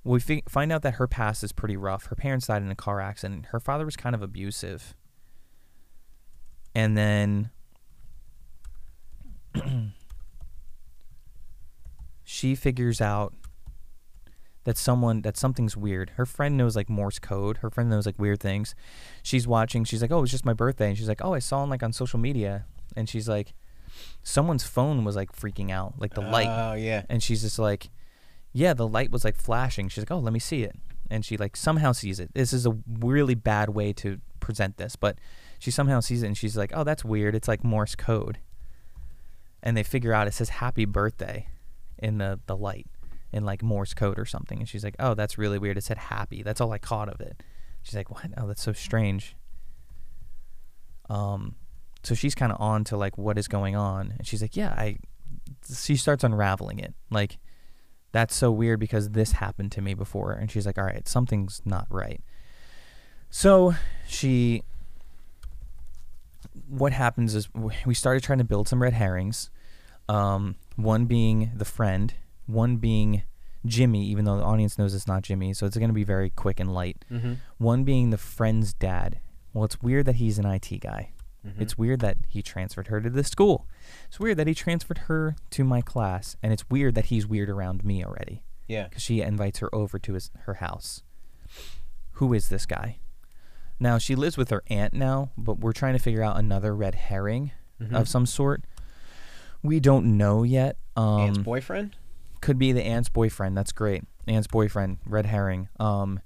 we 0.05 0.21
fi- 0.21 0.43
find 0.47 0.71
out 0.71 0.83
that 0.83 0.95
her 0.95 1.07
past 1.07 1.43
is 1.43 1.51
pretty 1.51 1.75
rough. 1.75 2.05
Her 2.05 2.15
parents 2.15 2.47
died 2.47 2.61
in 2.61 2.71
a 2.71 2.75
car 2.75 3.01
accident. 3.01 3.47
Her 3.47 3.59
father 3.59 3.83
was 3.83 3.97
kind 3.97 4.15
of 4.15 4.21
abusive. 4.21 4.95
And 6.73 6.97
then 6.97 7.49
she 12.23 12.55
figures 12.55 13.01
out 13.01 13.33
that 14.65 14.77
someone 14.77 15.21
that 15.21 15.37
something's 15.37 15.77
weird. 15.77 16.11
Her 16.17 16.25
friend 16.25 16.57
knows 16.57 16.75
like 16.75 16.89
Morse 16.89 17.19
code. 17.19 17.57
Her 17.57 17.69
friend 17.69 17.89
knows 17.89 18.05
like 18.05 18.19
weird 18.19 18.41
things. 18.41 18.75
She's 19.23 19.47
watching. 19.47 19.85
She's 19.85 20.01
like, 20.01 20.11
"Oh, 20.11 20.23
it's 20.23 20.31
just 20.31 20.45
my 20.45 20.53
birthday." 20.53 20.89
And 20.89 20.97
she's 20.97 21.07
like, 21.07 21.23
"Oh, 21.23 21.33
I 21.33 21.39
saw 21.39 21.63
him 21.63 21.69
like 21.69 21.83
on 21.83 21.93
social 21.93 22.19
media." 22.19 22.65
And 22.95 23.07
she's 23.07 23.29
like, 23.29 23.53
"Someone's 24.23 24.65
phone 24.65 25.05
was 25.05 25.15
like 25.15 25.31
freaking 25.31 25.71
out, 25.71 25.93
like 25.97 26.15
the 26.15 26.21
light." 26.21 26.47
Oh 26.49 26.73
yeah. 26.73 27.03
and 27.09 27.23
she's 27.23 27.43
just 27.43 27.59
like, 27.59 27.89
"Yeah, 28.51 28.73
the 28.73 28.87
light 28.87 29.09
was 29.09 29.23
like 29.23 29.37
flashing." 29.37 29.87
She's 29.87 30.01
like, 30.01 30.11
"Oh, 30.11 30.19
let 30.19 30.33
me 30.33 30.39
see 30.39 30.63
it." 30.63 30.75
And 31.09 31.23
she 31.23 31.37
like 31.37 31.55
somehow 31.55 31.93
sees 31.93 32.19
it. 32.19 32.33
This 32.33 32.51
is 32.51 32.65
a 32.65 32.75
really 32.99 33.35
bad 33.35 33.69
way 33.69 33.93
to 33.93 34.19
present 34.41 34.75
this, 34.75 34.97
but 34.97 35.17
she 35.59 35.71
somehow 35.71 36.01
sees 36.01 36.23
it 36.23 36.27
and 36.27 36.37
she's 36.37 36.57
like, 36.57 36.71
"Oh, 36.75 36.83
that's 36.83 37.05
weird. 37.05 37.35
It's 37.35 37.47
like 37.47 37.63
Morse 37.63 37.95
code." 37.95 38.39
And 39.63 39.75
they 39.75 39.83
figure 39.83 40.13
out 40.13 40.27
it 40.27 40.33
says 40.33 40.49
"Happy 40.49 40.85
Birthday" 40.85 41.47
in 41.97 42.17
the 42.19 42.39
the 42.45 42.55
light 42.55 42.87
in 43.31 43.43
like 43.43 43.61
Morse 43.61 43.93
code 43.93 44.19
or 44.19 44.25
something. 44.25 44.59
And 44.59 44.69
she's 44.69 44.83
like, 44.83 44.95
"Oh, 44.99 45.13
that's 45.13 45.37
really 45.37 45.59
weird. 45.59 45.77
It 45.77 45.83
said 45.83 45.97
happy. 45.97 46.43
That's 46.43 46.61
all 46.61 46.71
I 46.71 46.77
caught 46.77 47.09
of 47.09 47.19
it." 47.21 47.41
She's 47.83 47.95
like, 47.95 48.09
"What? 48.09 48.31
Oh, 48.37 48.47
that's 48.47 48.61
so 48.61 48.73
strange." 48.73 49.35
Um, 51.09 51.55
so 52.03 52.15
she's 52.15 52.35
kind 52.35 52.51
of 52.51 52.59
on 52.61 52.83
to 52.85 52.97
like 52.97 53.17
what 53.17 53.37
is 53.37 53.47
going 53.47 53.75
on, 53.75 54.13
and 54.17 54.27
she's 54.27 54.41
like, 54.41 54.55
"Yeah, 54.55 54.69
I." 54.69 54.97
She 55.73 55.95
starts 55.95 56.23
unraveling 56.23 56.79
it. 56.79 56.93
Like, 57.09 57.37
that's 58.11 58.35
so 58.35 58.51
weird 58.51 58.79
because 58.79 59.09
this 59.11 59.33
happened 59.33 59.71
to 59.73 59.81
me 59.81 59.93
before, 59.93 60.33
and 60.33 60.51
she's 60.51 60.65
like, 60.65 60.77
"All 60.77 60.83
right, 60.85 61.07
something's 61.07 61.61
not 61.65 61.87
right." 61.89 62.21
So 63.29 63.75
she. 64.07 64.63
What 66.67 66.93
happens 66.93 67.35
is 67.35 67.49
we 67.85 67.93
started 67.93 68.23
trying 68.23 68.39
to 68.39 68.43
build 68.45 68.67
some 68.67 68.81
red 68.81 68.93
herrings. 68.93 69.49
Um, 70.09 70.55
one 70.75 71.05
being 71.05 71.51
the 71.55 71.65
friend, 71.65 72.13
one 72.45 72.77
being 72.77 73.23
Jimmy, 73.65 74.05
even 74.05 74.25
though 74.25 74.37
the 74.37 74.43
audience 74.43 74.77
knows 74.77 74.93
it's 74.93 75.07
not 75.07 75.23
Jimmy, 75.23 75.53
so 75.53 75.65
it's 75.65 75.75
going 75.77 75.89
to 75.89 75.93
be 75.93 76.03
very 76.05 76.29
quick 76.29 76.59
and 76.59 76.73
light. 76.73 77.03
Mm-hmm. 77.11 77.33
One 77.57 77.83
being 77.83 78.09
the 78.11 78.17
friend's 78.17 78.73
dad. 78.73 79.19
Well, 79.53 79.65
it's 79.65 79.81
weird 79.81 80.05
that 80.05 80.15
he's 80.15 80.37
an 80.39 80.45
IT 80.45 80.69
guy. 80.79 81.11
Mm-hmm. 81.45 81.61
It's 81.61 81.77
weird 81.77 81.99
that 82.01 82.17
he 82.27 82.41
transferred 82.41 82.87
her 82.87 83.01
to 83.01 83.09
this 83.09 83.27
school. 83.27 83.67
It's 84.07 84.19
weird 84.19 84.37
that 84.37 84.47
he 84.47 84.53
transferred 84.53 84.99
her 85.09 85.35
to 85.51 85.63
my 85.63 85.81
class, 85.81 86.35
and 86.41 86.53
it's 86.53 86.69
weird 86.69 86.95
that 86.95 87.05
he's 87.05 87.27
weird 87.27 87.49
around 87.49 87.83
me 87.83 88.03
already 88.03 88.43
Yeah. 88.67 88.85
because 88.87 89.01
she 89.03 89.21
invites 89.21 89.59
her 89.59 89.73
over 89.75 89.99
to 89.99 90.13
his 90.13 90.31
her 90.43 90.55
house. 90.55 91.03
Who 92.13 92.33
is 92.33 92.49
this 92.49 92.65
guy? 92.65 92.99
Now 93.79 93.97
she 93.97 94.15
lives 94.15 94.37
with 94.37 94.49
her 94.49 94.63
aunt 94.67 94.93
now, 94.93 95.31
but 95.37 95.59
we're 95.59 95.73
trying 95.73 95.93
to 95.93 95.99
figure 96.01 96.23
out 96.23 96.37
another 96.37 96.75
red 96.75 96.95
herring 96.95 97.51
Mm-hmm. 97.81 97.95
of 97.95 98.09
some 98.09 98.25
sort. 98.25 98.63
We 99.61 99.79
don't 99.79 100.17
know 100.17 100.41
yet. 100.41 100.77
Um, 100.95 101.19
Aunt's 101.19 101.37
boyfriend. 101.37 101.95
could 102.41 102.57
be 102.57 102.71
the 102.71 102.81
aunt's 102.83 103.07
boyfriend. 103.09 103.55
That's 103.55 103.71
great. 103.71 104.03
Aunt's 104.27 104.47
boyfriend, 104.47 104.97
red 105.05 105.27
herring. 105.27 105.69
Um, 105.79 106.19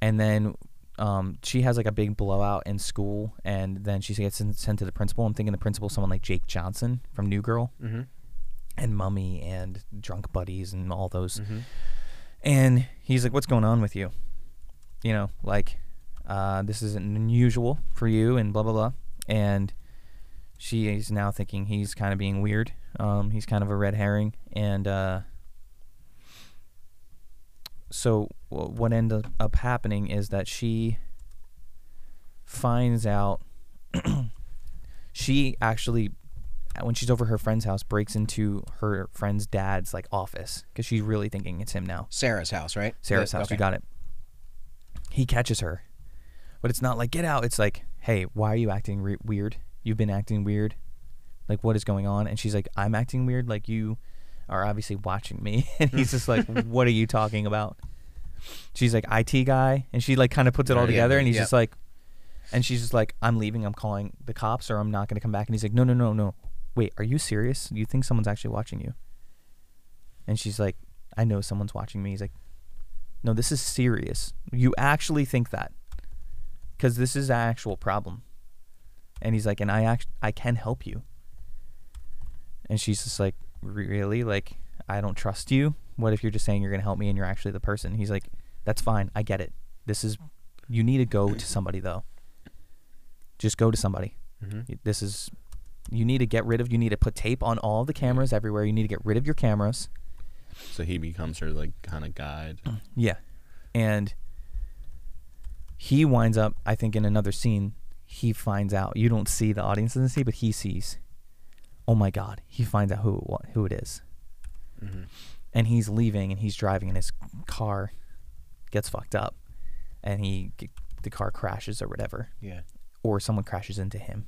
and 0.00 0.20
then 0.20 0.54
um, 0.98 1.38
she 1.42 1.62
has 1.62 1.76
like 1.76 1.86
a 1.86 1.92
big 1.92 2.16
blowout 2.16 2.62
in 2.66 2.78
school, 2.78 3.34
and 3.44 3.82
then 3.84 4.00
she 4.00 4.14
gets 4.14 4.36
sent 4.36 4.78
to 4.78 4.84
the 4.84 4.92
principal. 4.92 5.26
I'm 5.26 5.34
thinking 5.34 5.50
the 5.50 5.58
principal, 5.58 5.88
someone 5.88 6.10
like 6.10 6.22
Jake 6.22 6.46
Johnson 6.46 7.00
from 7.12 7.26
New 7.26 7.42
Girl, 7.42 7.72
Mm-hmm. 7.82 8.02
and 8.78 8.96
Mummy, 8.96 9.42
and 9.42 9.82
Drunk 9.98 10.32
Buddies, 10.32 10.72
and 10.72 10.92
all 10.92 11.08
those. 11.08 11.40
Mm-hmm. 11.40 11.58
And 12.44 12.86
he's 13.02 13.24
like, 13.24 13.32
"What's 13.32 13.46
going 13.46 13.64
on 13.64 13.80
with 13.80 13.96
you? 13.96 14.12
You 15.02 15.12
know, 15.14 15.30
like, 15.42 15.78
uh, 16.26 16.62
this 16.62 16.82
isn't 16.82 17.16
unusual 17.16 17.78
for 17.92 18.08
you, 18.08 18.36
and 18.36 18.52
blah 18.52 18.62
blah 18.62 18.72
blah." 18.72 18.92
And 19.28 19.72
she 20.58 20.88
is 20.88 21.10
now 21.10 21.30
thinking 21.30 21.66
he's 21.66 21.94
kind 21.94 22.12
of 22.12 22.18
being 22.18 22.40
weird. 22.42 22.72
Um, 22.98 23.30
he's 23.30 23.46
kind 23.46 23.62
of 23.62 23.70
a 23.70 23.76
red 23.76 23.94
herring, 23.94 24.34
and 24.52 24.88
uh, 24.88 25.20
so 27.90 28.28
w- 28.50 28.70
what 28.70 28.92
ended 28.92 29.26
up 29.38 29.56
happening 29.56 30.08
is 30.08 30.28
that 30.30 30.48
she 30.48 30.98
finds 32.44 33.06
out 33.06 33.40
she 35.12 35.56
actually 35.60 36.12
when 36.82 36.94
she's 36.94 37.10
over 37.10 37.24
her 37.24 37.38
friend's 37.38 37.64
house 37.64 37.82
breaks 37.82 38.14
into 38.14 38.62
her 38.80 39.08
friend's 39.12 39.46
dad's 39.46 39.94
like 39.94 40.06
office 40.12 40.64
because 40.72 40.84
she's 40.86 41.00
really 41.00 41.28
thinking 41.28 41.60
it's 41.60 41.72
him 41.72 41.84
now 41.84 42.06
Sarah's 42.10 42.50
house, 42.50 42.76
right? 42.76 42.94
sarah's 43.02 43.32
house 43.32 43.50
you 43.50 43.56
got 43.56 43.74
it 43.74 43.82
he 45.10 45.24
catches 45.26 45.60
her 45.60 45.82
but 46.66 46.70
it's 46.70 46.82
not 46.82 46.98
like 46.98 47.12
get 47.12 47.24
out. 47.24 47.44
It's 47.44 47.60
like 47.60 47.84
hey 48.00 48.24
why 48.34 48.52
are 48.52 48.56
you 48.56 48.70
acting 48.70 49.00
re- 49.00 49.18
weird? 49.22 49.54
You've 49.84 49.96
been 49.96 50.10
acting 50.10 50.42
weird. 50.42 50.74
Like 51.48 51.62
what 51.62 51.76
is 51.76 51.84
going 51.84 52.08
on? 52.08 52.26
And 52.26 52.40
she's 52.40 52.56
like 52.56 52.66
i'm 52.76 52.92
acting 52.92 53.24
weird. 53.24 53.48
Like 53.48 53.68
you 53.68 53.98
are 54.48 54.64
obviously 54.66 54.96
watching 54.96 55.40
me. 55.40 55.68
And 55.78 55.90
he's 55.90 56.10
just 56.10 56.26
like 56.26 56.44
what 56.66 56.88
are 56.88 56.90
you 56.90 57.06
talking 57.06 57.46
about? 57.46 57.76
She's 58.74 58.92
like 58.92 59.04
it 59.08 59.44
guy. 59.46 59.86
And 59.92 60.02
she 60.02 60.16
like 60.16 60.32
kind 60.32 60.48
of 60.48 60.54
puts 60.54 60.68
it 60.68 60.76
all 60.76 60.82
Yeah, 60.82 60.86
together. 61.02 61.18
And 61.18 61.28
he's 61.28 61.36
yeah. 61.36 61.42
just 61.42 61.52
like 61.52 61.70
and 62.50 62.64
she's 62.64 62.80
just 62.80 62.92
like 62.92 63.14
i'm 63.22 63.38
leaving. 63.38 63.64
I'm 63.64 63.72
calling 63.72 64.12
the 64.24 64.34
cops 64.34 64.68
or 64.68 64.78
i'm 64.78 64.90
not 64.90 65.06
going 65.06 65.14
to 65.14 65.20
come 65.20 65.30
back. 65.30 65.46
And 65.46 65.54
he's 65.54 65.62
like 65.62 65.72
no 65.72 65.84
no 65.84 65.94
no 65.94 66.12
no. 66.12 66.34
Wait 66.74 66.94
are 66.98 67.04
you 67.04 67.16
serious? 67.16 67.70
You 67.70 67.86
think 67.86 68.02
someone's 68.02 68.26
actually 68.26 68.50
watching 68.50 68.80
you? 68.80 68.94
And 70.26 70.36
she's 70.36 70.58
like 70.58 70.74
I 71.16 71.22
know 71.22 71.40
someone's 71.40 71.74
watching 71.74 72.02
me. 72.02 72.10
He's 72.10 72.20
like, 72.20 72.32
no, 73.22 73.32
this 73.34 73.52
is 73.52 73.60
serious. 73.60 74.32
You 74.50 74.74
actually 74.76 75.24
think 75.24 75.50
that? 75.50 75.70
Because 76.76 76.96
this 76.96 77.16
is 77.16 77.30
an 77.30 77.36
actual 77.36 77.76
problem. 77.76 78.22
And 79.22 79.34
he's 79.34 79.46
like, 79.46 79.60
and 79.60 79.70
I 79.70 79.84
act, 79.84 80.06
I 80.22 80.30
can 80.30 80.56
help 80.56 80.86
you. 80.86 81.02
And 82.68 82.80
she's 82.80 83.04
just 83.04 83.18
like, 83.18 83.34
really? 83.62 84.24
Like, 84.24 84.56
I 84.88 85.00
don't 85.00 85.14
trust 85.14 85.50
you. 85.50 85.74
What 85.96 86.12
if 86.12 86.22
you're 86.22 86.30
just 86.30 86.44
saying 86.44 86.60
you're 86.60 86.70
gonna 86.70 86.82
help 86.82 86.98
me 86.98 87.08
and 87.08 87.16
you're 87.16 87.26
actually 87.26 87.52
the 87.52 87.60
person? 87.60 87.94
He's 87.94 88.10
like, 88.10 88.24
that's 88.64 88.82
fine. 88.82 89.10
I 89.14 89.22
get 89.22 89.40
it. 89.40 89.52
This 89.86 90.04
is, 90.04 90.18
you 90.68 90.84
need 90.84 90.98
to 90.98 91.06
go 91.06 91.32
to 91.32 91.46
somebody 91.46 91.80
though. 91.80 92.04
Just 93.38 93.56
go 93.56 93.70
to 93.70 93.76
somebody. 93.76 94.16
Mm-hmm. 94.44 94.74
This 94.84 95.02
is, 95.02 95.30
you 95.90 96.04
need 96.04 96.18
to 96.18 96.26
get 96.26 96.44
rid 96.44 96.60
of. 96.60 96.70
You 96.70 96.78
need 96.78 96.90
to 96.90 96.96
put 96.96 97.14
tape 97.14 97.42
on 97.42 97.58
all 97.58 97.84
the 97.84 97.92
cameras 97.92 98.32
everywhere. 98.32 98.64
You 98.64 98.72
need 98.72 98.82
to 98.82 98.88
get 98.88 99.04
rid 99.04 99.16
of 99.16 99.26
your 99.26 99.34
cameras. 99.34 99.88
So 100.72 100.82
he 100.82 100.98
becomes 100.98 101.38
her 101.38 101.50
like 101.50 101.70
kind 101.82 102.04
of 102.04 102.14
guide. 102.14 102.58
Yeah. 102.94 103.16
And 103.74 104.12
he 105.76 106.04
winds 106.04 106.36
up, 106.38 106.54
I 106.64 106.74
think, 106.74 106.96
in 106.96 107.04
another 107.04 107.32
scene, 107.32 107.74
he 108.04 108.32
finds 108.32 108.72
out. 108.72 108.96
You 108.96 109.08
don't 109.08 109.28
see 109.28 109.52
the 109.52 109.62
audience 109.62 109.94
doesn't 109.94 110.08
see, 110.10 110.22
but 110.22 110.34
he 110.34 110.52
sees. 110.52 110.98
Oh 111.88 111.94
my 111.94 112.10
God! 112.10 112.40
He 112.46 112.64
finds 112.64 112.92
out 112.92 113.00
who 113.00 113.16
it, 113.44 113.50
who 113.52 113.64
it 113.66 113.72
is, 113.72 114.02
Mm-hmm. 114.84 115.02
and 115.54 115.66
he's 115.68 115.88
leaving, 115.88 116.30
and 116.32 116.40
he's 116.40 116.56
driving, 116.56 116.88
and 116.88 116.96
his 116.96 117.10
car 117.46 117.92
gets 118.70 118.88
fucked 118.88 119.14
up, 119.14 119.34
and 120.02 120.24
he 120.24 120.52
the 121.02 121.10
car 121.10 121.30
crashes 121.30 121.80
or 121.80 121.88
whatever, 121.88 122.30
Yeah. 122.40 122.60
or 123.02 123.20
someone 123.20 123.44
crashes 123.44 123.78
into 123.78 123.98
him. 123.98 124.26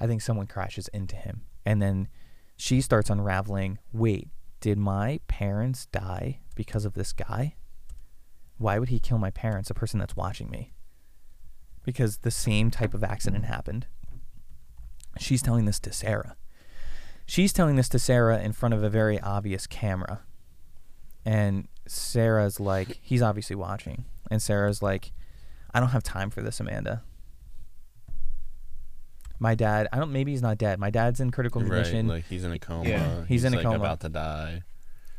I 0.00 0.06
think 0.06 0.22
someone 0.22 0.46
crashes 0.46 0.88
into 0.88 1.14
him, 1.16 1.42
and 1.66 1.80
then 1.82 2.08
she 2.56 2.80
starts 2.80 3.10
unraveling. 3.10 3.78
Wait, 3.92 4.28
did 4.60 4.78
my 4.78 5.20
parents 5.28 5.86
die 5.86 6.40
because 6.54 6.84
of 6.84 6.94
this 6.94 7.12
guy? 7.12 7.54
Why 8.58 8.78
would 8.78 8.88
he 8.90 9.00
kill 9.00 9.18
my 9.18 9.30
parents, 9.30 9.70
a 9.70 9.74
person 9.74 9.98
that's 9.98 10.16
watching 10.16 10.50
me? 10.50 10.72
Because 11.84 12.18
the 12.18 12.30
same 12.30 12.70
type 12.70 12.94
of 12.94 13.02
accident 13.02 13.44
happened. 13.44 13.86
She's 15.18 15.42
telling 15.42 15.64
this 15.64 15.80
to 15.80 15.92
Sarah. 15.92 16.36
She's 17.26 17.52
telling 17.52 17.76
this 17.76 17.88
to 17.90 17.98
Sarah 17.98 18.40
in 18.40 18.52
front 18.52 18.74
of 18.74 18.82
a 18.82 18.88
very 18.90 19.18
obvious 19.20 19.66
camera. 19.66 20.20
And 21.24 21.68
Sarah's 21.86 22.60
like, 22.60 22.98
he's 23.02 23.22
obviously 23.22 23.56
watching. 23.56 24.04
And 24.30 24.40
Sarah's 24.40 24.82
like, 24.82 25.12
I 25.74 25.80
don't 25.80 25.90
have 25.90 26.02
time 26.02 26.30
for 26.30 26.42
this, 26.42 26.60
Amanda. 26.60 27.02
My 29.38 29.54
dad, 29.56 29.88
I 29.92 29.98
don't, 29.98 30.12
maybe 30.12 30.30
he's 30.30 30.42
not 30.42 30.56
dead. 30.58 30.78
My 30.78 30.90
dad's 30.90 31.18
in 31.18 31.30
critical 31.30 31.60
Right, 31.62 31.68
condition. 31.70 32.06
like 32.06 32.26
he's 32.28 32.44
in 32.44 32.52
a 32.52 32.58
coma. 32.58 32.88
Yeah. 32.88 33.24
He's 33.26 33.44
in 33.44 33.52
a 33.54 33.56
like, 33.56 33.64
coma. 33.64 33.76
about 33.76 34.00
to 34.00 34.08
die. 34.08 34.62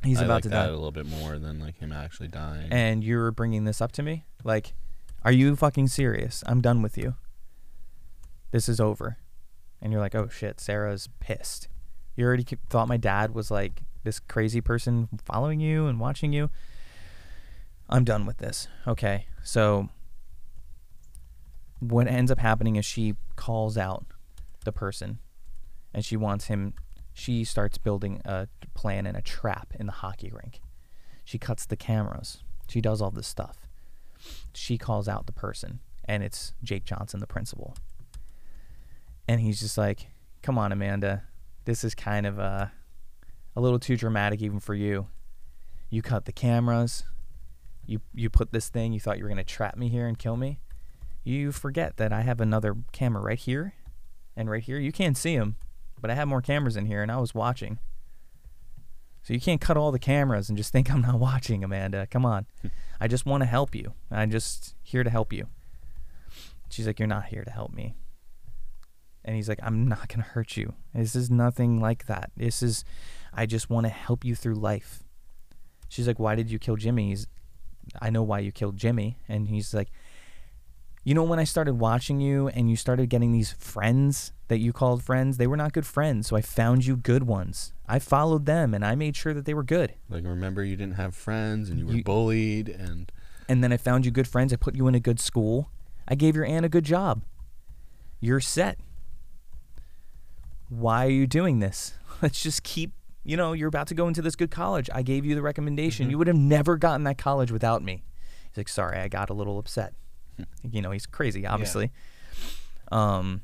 He's 0.04 0.20
I 0.20 0.26
about 0.26 0.36
like 0.36 0.44
to 0.44 0.50
die. 0.50 0.66
a 0.66 0.72
little 0.72 0.92
bit 0.92 1.06
more 1.06 1.38
than 1.40 1.60
like 1.60 1.78
him 1.78 1.92
actually 1.92 2.28
dying. 2.28 2.72
and 2.72 3.04
you're 3.04 3.32
bringing 3.32 3.64
this 3.66 3.82
up 3.82 3.92
to 3.94 4.04
me? 4.04 4.26
Like, 4.44 4.74
are 5.24 5.32
you 5.32 5.56
fucking 5.56 5.88
serious? 5.88 6.44
I'm 6.48 6.62
done 6.62 6.82
with 6.82 6.98
you. 6.98 7.16
This 8.52 8.68
is 8.70 8.80
over. 8.80 9.18
And 9.82 9.92
you're 9.92 10.02
like, 10.02 10.16
oh 10.16 10.28
shit, 10.30 10.60
Sarah's 10.60 11.10
pissed. 11.20 11.68
You 12.16 12.26
already 12.26 12.46
thought 12.70 12.88
my 12.88 12.98
dad 12.98 13.34
was 13.34 13.50
like 13.50 13.84
this 14.04 14.20
crazy 14.20 14.62
person 14.62 15.10
following 15.26 15.60
you 15.60 15.88
and 15.88 16.00
watching 16.00 16.34
you. 16.34 16.50
I'm 17.90 18.04
done 18.04 18.26
with 18.26 18.38
this. 18.38 18.68
Okay. 18.88 19.26
So, 19.44 19.90
what 21.80 22.08
ends 22.08 22.32
up 22.32 22.40
happening 22.40 22.76
is 22.76 22.86
she 22.86 23.16
calls 23.36 23.78
out 23.78 24.06
the 24.64 24.72
person 24.72 25.20
and 25.94 26.06
she 26.06 26.16
wants 26.16 26.46
him, 26.46 26.74
she 27.14 27.44
starts 27.44 27.78
building 27.78 28.22
a 28.26 28.48
plan 28.74 29.06
and 29.06 29.16
a 29.16 29.22
trap 29.22 29.74
in 29.80 29.86
the 29.86 29.92
hockey 29.92 30.32
rink. 30.32 30.62
She 31.24 31.38
cuts 31.38 31.66
the 31.66 31.78
cameras. 31.78 32.44
She 32.68 32.82
does 32.82 33.02
all 33.02 33.12
this 33.12 33.28
stuff. 33.28 33.68
She 34.54 34.78
calls 34.78 35.08
out 35.08 35.26
the 35.26 35.34
person, 35.34 35.80
and 36.06 36.24
it's 36.24 36.54
Jake 36.64 36.86
Johnson, 36.86 37.20
the 37.20 37.28
principal. 37.28 37.76
And 39.28 39.42
he's 39.42 39.60
just 39.60 39.78
like, 39.78 40.08
"Come 40.42 40.58
on, 40.58 40.72
Amanda, 40.72 41.24
this 41.66 41.84
is 41.84 41.96
kind 41.96 42.26
of 42.26 42.40
uh, 42.40 42.68
a 43.56 43.62
little 43.62 43.80
too 43.80 43.98
dramatic 43.98 44.42
even 44.42 44.60
for 44.60 44.74
you. 44.74 45.08
You 45.90 46.02
cut 46.02 46.26
the 46.26 46.32
cameras. 46.32 47.04
You 47.86 48.02
you 48.14 48.30
put 48.30 48.52
this 48.52 48.70
thing. 48.70 48.94
You 48.94 49.00
thought 49.00 49.18
you 49.18 49.24
were 49.24 49.30
gonna 49.30 49.44
trap 49.44 49.78
me 49.78 49.90
here 49.90 50.08
and 50.08 50.18
kill 50.18 50.38
me. 50.38 50.60
You 51.24 51.52
forget 51.52 51.98
that 51.98 52.12
I 52.12 52.22
have 52.22 52.42
another 52.42 52.76
camera 52.92 53.22
right 53.22 53.40
here, 53.40 53.76
and 54.36 54.50
right 54.50 54.64
here. 54.64 54.80
You 54.80 54.92
can't 54.92 55.18
see 55.18 55.38
them, 55.38 55.58
but 56.04 56.12
I 56.12 56.16
have 56.16 56.28
more 56.28 56.44
cameras 56.44 56.78
in 56.78 56.86
here, 56.86 57.02
and 57.02 57.12
I 57.12 57.18
was 57.18 57.34
watching." 57.34 57.80
So 59.24 59.34
you 59.34 59.40
can't 59.40 59.62
cut 59.62 59.78
all 59.78 59.92
the 59.92 60.00
cameras 60.00 60.50
and 60.50 60.58
just 60.58 60.72
think 60.72 60.92
I'm 60.94 61.02
not 61.02 61.20
watching, 61.20 61.64
Amanda. 61.64 62.08
Come 62.08 62.26
on. 62.26 62.46
Hmm. 62.62 62.68
I 63.00 63.08
just 63.08 63.26
want 63.26 63.42
to 63.42 63.48
help 63.48 63.74
you. 63.74 63.94
I'm 64.12 64.30
just 64.30 64.76
here 64.84 65.04
to 65.04 65.10
help 65.10 65.34
you. 65.34 65.48
She's 66.70 66.86
like, 66.86 67.00
You're 67.00 67.08
not 67.08 67.26
here 67.26 67.44
to 67.44 67.52
help 67.52 67.74
me. 67.74 67.96
And 69.26 69.36
he's 69.36 69.48
like, 69.48 69.60
I'm 69.64 69.88
not 69.88 70.10
going 70.10 70.22
to 70.22 70.30
hurt 70.30 70.58
you. 70.58 70.74
This 70.94 71.16
is 71.16 71.32
nothing 71.32 71.80
like 71.80 72.08
that. 72.08 72.32
This 72.36 72.62
is, 72.62 72.84
I 73.34 73.46
just 73.46 73.70
want 73.70 73.86
to 73.86 73.90
help 73.90 74.26
you 74.26 74.36
through 74.36 74.56
life. 74.56 75.04
She's 75.88 76.08
like, 76.08 76.20
Why 76.20 76.36
did 76.36 76.52
you 76.52 76.60
kill 76.60 76.76
Jimmy? 76.76 77.10
He's, 77.10 77.28
I 78.02 78.10
know 78.10 78.24
why 78.24 78.40
you 78.40 78.52
killed 78.52 78.78
Jimmy. 78.78 79.20
And 79.30 79.48
he's 79.48 79.74
like, 79.74 79.90
You 81.04 81.14
know, 81.14 81.24
when 81.24 81.40
I 81.40 81.46
started 81.46 81.76
watching 81.76 82.20
you 82.20 82.50
and 82.50 82.70
you 82.70 82.76
started 82.76 83.10
getting 83.10 83.32
these 83.32 83.54
friends 83.54 84.34
that 84.54 84.60
you 84.60 84.72
called 84.72 85.02
friends, 85.04 85.38
they 85.38 85.48
were 85.48 85.58
not 85.58 85.74
good 85.74 85.86
friends. 85.88 86.28
So 86.28 86.36
I 86.36 86.42
found 86.42 86.86
you 86.86 86.96
good 86.96 87.24
ones. 87.24 87.74
I 87.88 87.98
followed 87.98 88.46
them 88.46 88.76
and 88.76 88.86
I 88.86 88.94
made 88.94 89.16
sure 89.16 89.34
that 89.34 89.46
they 89.46 89.56
were 89.56 89.64
good. 89.64 89.94
like 90.10 90.24
remember 90.24 90.64
you 90.64 90.76
didn't 90.76 90.96
have 90.98 91.16
friends 91.16 91.70
and 91.70 91.80
you 91.80 91.88
were 91.88 91.94
You- 91.94 92.04
bullied 92.04 92.70
and 92.70 93.12
and 93.50 93.64
then 93.64 93.74
I 93.74 93.78
found 93.78 94.06
you 94.06 94.12
good 94.12 94.28
friends. 94.28 94.54
I 94.54 94.58
put 94.58 94.76
you 94.76 94.88
in 94.88 94.94
a 94.96 95.00
good 95.00 95.20
school. 95.20 95.70
I 96.08 96.14
gave 96.16 96.36
your 96.36 96.46
aunt 96.46 96.66
a 96.66 96.70
good 96.70 96.86
job. 96.86 97.24
You're 98.22 98.40
set. 98.40 98.78
Why 100.70 101.06
are 101.06 101.10
you 101.10 101.28
doing 101.28 101.60
this? 101.60 101.94
Let's 102.22 102.42
just 102.42 102.62
keep, 102.64 102.92
you 103.24 103.36
know, 103.38 103.54
you're 103.54 103.68
about 103.68 103.88
to 103.88 103.96
go 103.96 104.08
into 104.08 104.22
this 104.22 104.36
good 104.36 104.52
college. 104.52 104.90
I 104.94 105.02
gave 105.02 105.26
you 105.26 105.36
the 105.36 105.42
recommendation. 105.42 106.10
You 106.10 106.18
would 106.20 106.28
have 106.28 106.38
never 106.38 106.78
gotten 106.78 107.04
that 107.04 107.18
college 107.18 107.52
without 107.52 107.84
me. 107.84 108.04
He's 108.50 108.58
like, 108.58 108.70
sorry, 108.70 108.98
I 109.00 109.08
got 109.08 109.30
a 109.30 109.34
little 109.34 109.58
upset. 109.60 109.94
you 110.64 110.82
know, 110.82 110.92
he's 110.92 111.06
crazy, 111.06 111.46
obviously. 111.46 111.92
Um, 112.92 113.42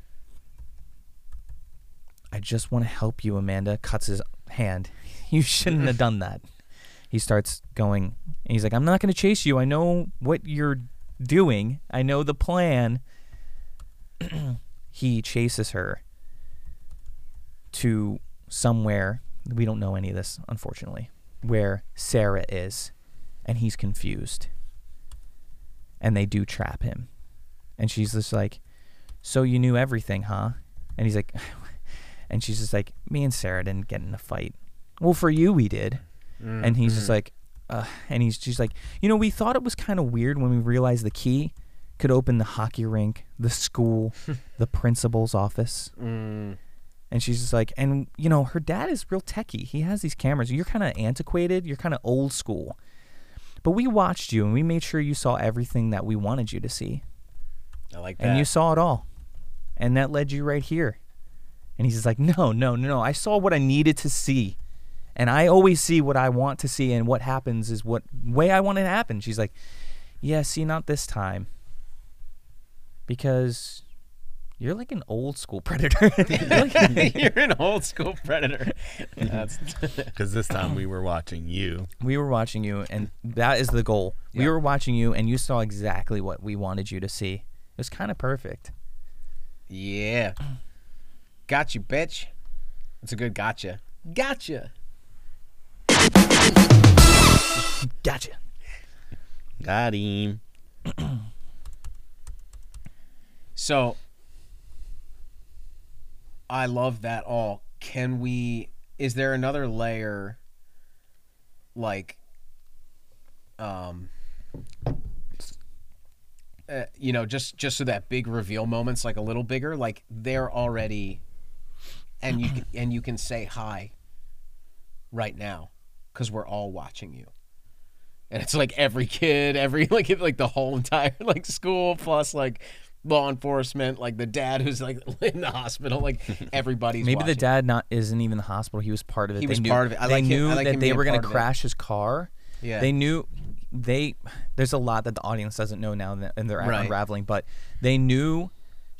I 2.32 2.38
just 2.40 2.70
want 2.70 2.84
to 2.84 2.88
help 2.88 3.24
you, 3.24 3.36
Amanda. 3.36 3.78
Cuts 3.78 4.06
his 4.06 4.22
hand. 4.50 4.90
You 5.32 5.42
shouldn't 5.42 5.86
have 5.86 5.96
done 5.96 6.18
that. 6.18 6.40
He 7.08 7.20
starts 7.20 7.62
going, 7.76 8.16
and 8.26 8.52
he's 8.52 8.64
like, 8.64 8.74
I'm 8.74 8.84
not 8.84 8.98
going 8.98 9.12
to 9.12 9.16
chase 9.16 9.46
you. 9.46 9.60
I 9.60 9.64
know 9.64 10.08
what 10.18 10.44
you're 10.44 10.80
doing, 11.22 11.78
I 11.88 12.02
know 12.02 12.24
the 12.24 12.34
plan. 12.34 12.98
he 14.90 15.22
chases 15.22 15.70
her 15.70 16.02
to 17.72 18.18
somewhere. 18.48 19.22
We 19.48 19.64
don't 19.64 19.78
know 19.78 19.94
any 19.94 20.10
of 20.10 20.16
this, 20.16 20.40
unfortunately, 20.48 21.10
where 21.42 21.84
Sarah 21.94 22.44
is, 22.48 22.90
and 23.46 23.58
he's 23.58 23.76
confused. 23.76 24.48
And 26.00 26.16
they 26.16 26.26
do 26.26 26.44
trap 26.44 26.82
him. 26.82 27.08
And 27.78 27.88
she's 27.88 28.12
just 28.12 28.32
like, 28.32 28.60
So 29.22 29.42
you 29.42 29.60
knew 29.60 29.76
everything, 29.76 30.22
huh? 30.24 30.50
And 30.98 31.06
he's 31.06 31.16
like, 31.16 31.32
And 32.30 32.42
she's 32.42 32.60
just 32.60 32.72
like, 32.72 32.92
Me 33.08 33.24
and 33.24 33.34
Sarah 33.34 33.64
didn't 33.64 33.88
get 33.88 34.00
in 34.00 34.14
a 34.14 34.18
fight. 34.18 34.54
Well, 35.00 35.14
for 35.14 35.30
you, 35.30 35.52
we 35.52 35.68
did. 35.68 35.98
And 36.64 36.76
he's 36.76 36.94
just 36.94 37.08
like, 37.08 37.32
uh, 37.68 37.84
and 38.08 38.22
he's 38.22 38.38
just 38.38 38.58
like, 38.58 38.72
you 39.02 39.08
know, 39.08 39.16
we 39.16 39.30
thought 39.30 39.56
it 39.56 39.62
was 39.62 39.74
kind 39.74 39.98
of 39.98 40.06
weird 40.06 40.40
when 40.40 40.50
we 40.50 40.56
realized 40.56 41.04
the 41.04 41.10
key 41.10 41.52
could 41.98 42.10
open 42.10 42.38
the 42.38 42.44
hockey 42.44 42.84
rink, 42.84 43.26
the 43.38 43.50
school, 43.50 44.14
the 44.58 44.66
principal's 44.66 45.34
office. 45.34 45.90
Mm. 46.00 46.56
And 47.12 47.22
she's 47.22 47.40
just 47.40 47.52
like, 47.52 47.72
and 47.76 48.08
you 48.16 48.28
know, 48.28 48.44
her 48.44 48.60
dad 48.60 48.88
is 48.88 49.04
real 49.10 49.20
techie. 49.20 49.64
He 49.64 49.82
has 49.82 50.02
these 50.02 50.14
cameras. 50.14 50.50
You're 50.50 50.64
kind 50.64 50.82
of 50.82 50.92
antiquated. 50.96 51.66
You're 51.66 51.76
kind 51.76 51.94
of 51.94 52.00
old 52.02 52.32
school. 52.32 52.78
But 53.62 53.72
we 53.72 53.86
watched 53.86 54.32
you 54.32 54.44
and 54.44 54.54
we 54.54 54.62
made 54.62 54.82
sure 54.82 55.00
you 55.00 55.14
saw 55.14 55.34
everything 55.34 55.90
that 55.90 56.06
we 56.06 56.16
wanted 56.16 56.52
you 56.52 56.60
to 56.60 56.68
see. 56.68 57.02
I 57.94 57.98
like 57.98 58.18
that. 58.18 58.28
And 58.28 58.38
you 58.38 58.44
saw 58.44 58.72
it 58.72 58.78
all. 58.78 59.06
And 59.76 59.96
that 59.96 60.10
led 60.10 60.32
you 60.32 60.44
right 60.44 60.62
here. 60.62 60.98
And 61.80 61.86
he's 61.86 61.94
just 61.94 62.04
like, 62.04 62.18
no, 62.18 62.52
no, 62.52 62.76
no, 62.76 62.88
no. 62.88 63.00
I 63.00 63.12
saw 63.12 63.38
what 63.38 63.54
I 63.54 63.58
needed 63.58 63.96
to 63.96 64.10
see. 64.10 64.58
And 65.16 65.30
I 65.30 65.46
always 65.46 65.80
see 65.80 66.02
what 66.02 66.14
I 66.14 66.28
want 66.28 66.58
to 66.58 66.68
see. 66.68 66.92
And 66.92 67.06
what 67.06 67.22
happens 67.22 67.70
is 67.70 67.82
what 67.86 68.02
way 68.22 68.50
I 68.50 68.60
want 68.60 68.76
it 68.76 68.82
to 68.82 68.88
happen. 68.88 69.18
She's 69.20 69.38
like, 69.38 69.54
yeah, 70.20 70.42
see, 70.42 70.66
not 70.66 70.86
this 70.86 71.06
time. 71.06 71.46
Because 73.06 73.82
you're 74.58 74.74
like 74.74 74.92
an 74.92 75.02
old 75.08 75.38
school 75.38 75.60
predator. 75.62 76.10
You're 76.18 76.48
like- 76.66 77.14
You're 77.14 77.32
an 77.44 77.54
old 77.58 77.84
school 77.84 78.14
predator. 78.26 78.72
That's 79.16 79.56
because 79.80 80.34
this 80.34 80.48
time 80.48 80.74
we 80.74 80.84
were 80.84 81.00
watching 81.02 81.48
you. 81.48 81.88
we 82.02 82.18
were 82.18 82.28
watching 82.28 82.62
you, 82.62 82.84
and 82.90 83.10
that 83.24 83.58
is 83.58 83.68
the 83.68 83.82
goal. 83.82 84.16
We 84.34 84.46
were 84.46 84.58
watching 84.58 84.94
you, 84.94 85.14
and 85.14 85.30
you 85.30 85.38
saw 85.38 85.60
exactly 85.60 86.20
what 86.20 86.42
we 86.42 86.56
wanted 86.56 86.90
you 86.90 87.00
to 87.00 87.08
see. 87.08 87.32
It 87.32 87.78
was 87.78 87.88
kind 87.88 88.10
of 88.10 88.18
perfect. 88.18 88.70
yeah. 89.70 90.34
Got 91.50 91.74
you, 91.74 91.80
bitch. 91.80 92.26
That's 93.02 93.10
a 93.12 93.16
good 93.16 93.34
gotcha. 93.34 93.80
Gotcha. 94.14 94.70
Gotcha. 98.04 98.38
Got 99.60 99.94
him. 99.94 100.40
So 103.56 103.96
I 106.48 106.64
love 106.64 107.02
that 107.02 107.24
all. 107.24 107.62
Can 107.78 108.20
we 108.20 108.70
is 108.98 109.12
there 109.14 109.34
another 109.34 109.68
layer 109.68 110.38
like 111.76 112.16
um 113.58 114.08
uh, 116.70 116.84
you 116.96 117.12
know 117.12 117.26
just 117.26 117.58
just 117.58 117.76
so 117.76 117.84
that 117.84 118.08
big 118.08 118.26
reveal 118.26 118.64
moments 118.64 119.04
like 119.04 119.18
a 119.18 119.20
little 119.20 119.44
bigger 119.44 119.76
like 119.76 120.04
they're 120.10 120.50
already 120.50 121.20
and 122.22 122.40
you 122.40 122.46
mm-hmm. 122.46 122.56
can, 122.56 122.66
and 122.74 122.92
you 122.92 123.00
can 123.00 123.16
say 123.16 123.44
hi 123.44 123.92
right 125.12 125.36
now 125.36 125.70
cuz 126.12 126.30
we're 126.30 126.46
all 126.46 126.72
watching 126.72 127.12
you. 127.14 127.26
And 128.30 128.42
it's 128.42 128.54
like 128.54 128.72
every 128.76 129.06
kid, 129.06 129.56
every 129.56 129.86
like 129.90 130.08
like 130.20 130.36
the 130.36 130.48
whole 130.48 130.76
entire 130.76 131.16
like 131.20 131.46
school 131.46 131.96
plus 131.96 132.34
like 132.34 132.60
law 133.04 133.28
enforcement, 133.28 133.98
like 133.98 134.16
the 134.16 134.26
dad 134.26 134.62
who's 134.62 134.80
like 134.80 135.00
in 135.20 135.40
the 135.40 135.50
hospital, 135.50 136.00
like 136.00 136.20
everybody's 136.52 137.06
Maybe 137.06 137.24
the 137.24 137.34
dad 137.34 137.66
not 137.66 137.86
isn't 137.90 138.20
even 138.20 138.32
in 138.32 138.38
the 138.38 138.44
hospital. 138.44 138.80
He 138.80 138.90
was 138.90 139.02
part 139.02 139.30
of 139.30 139.36
it. 139.36 139.40
He 139.40 139.46
they 139.46 139.50
was 139.50 139.60
knew, 139.60 139.70
part 139.70 139.86
of 139.86 139.92
it. 139.92 140.00
I 140.00 140.06
they 140.06 140.14
like 140.14 140.24
him- 140.24 140.28
knew 140.28 140.50
I 140.50 140.54
like 140.54 140.64
that 140.66 140.74
him 140.74 140.80
they 140.80 140.92
were 140.92 141.04
going 141.04 141.20
to 141.20 141.26
crash 141.26 141.62
his 141.62 141.74
car. 141.74 142.30
Yeah. 142.62 142.80
They 142.80 142.92
knew 142.92 143.26
they. 143.72 144.14
There's 144.56 144.72
a 144.72 144.78
lot 144.78 145.04
that 145.04 145.14
the 145.14 145.22
audience 145.22 145.56
doesn't 145.56 145.80
know 145.80 145.94
now, 145.94 146.18
and 146.36 146.50
they're 146.50 146.58
Right. 146.58 146.84
unraveling. 146.84 147.24
But 147.24 147.44
they 147.80 147.98
knew. 147.98 148.50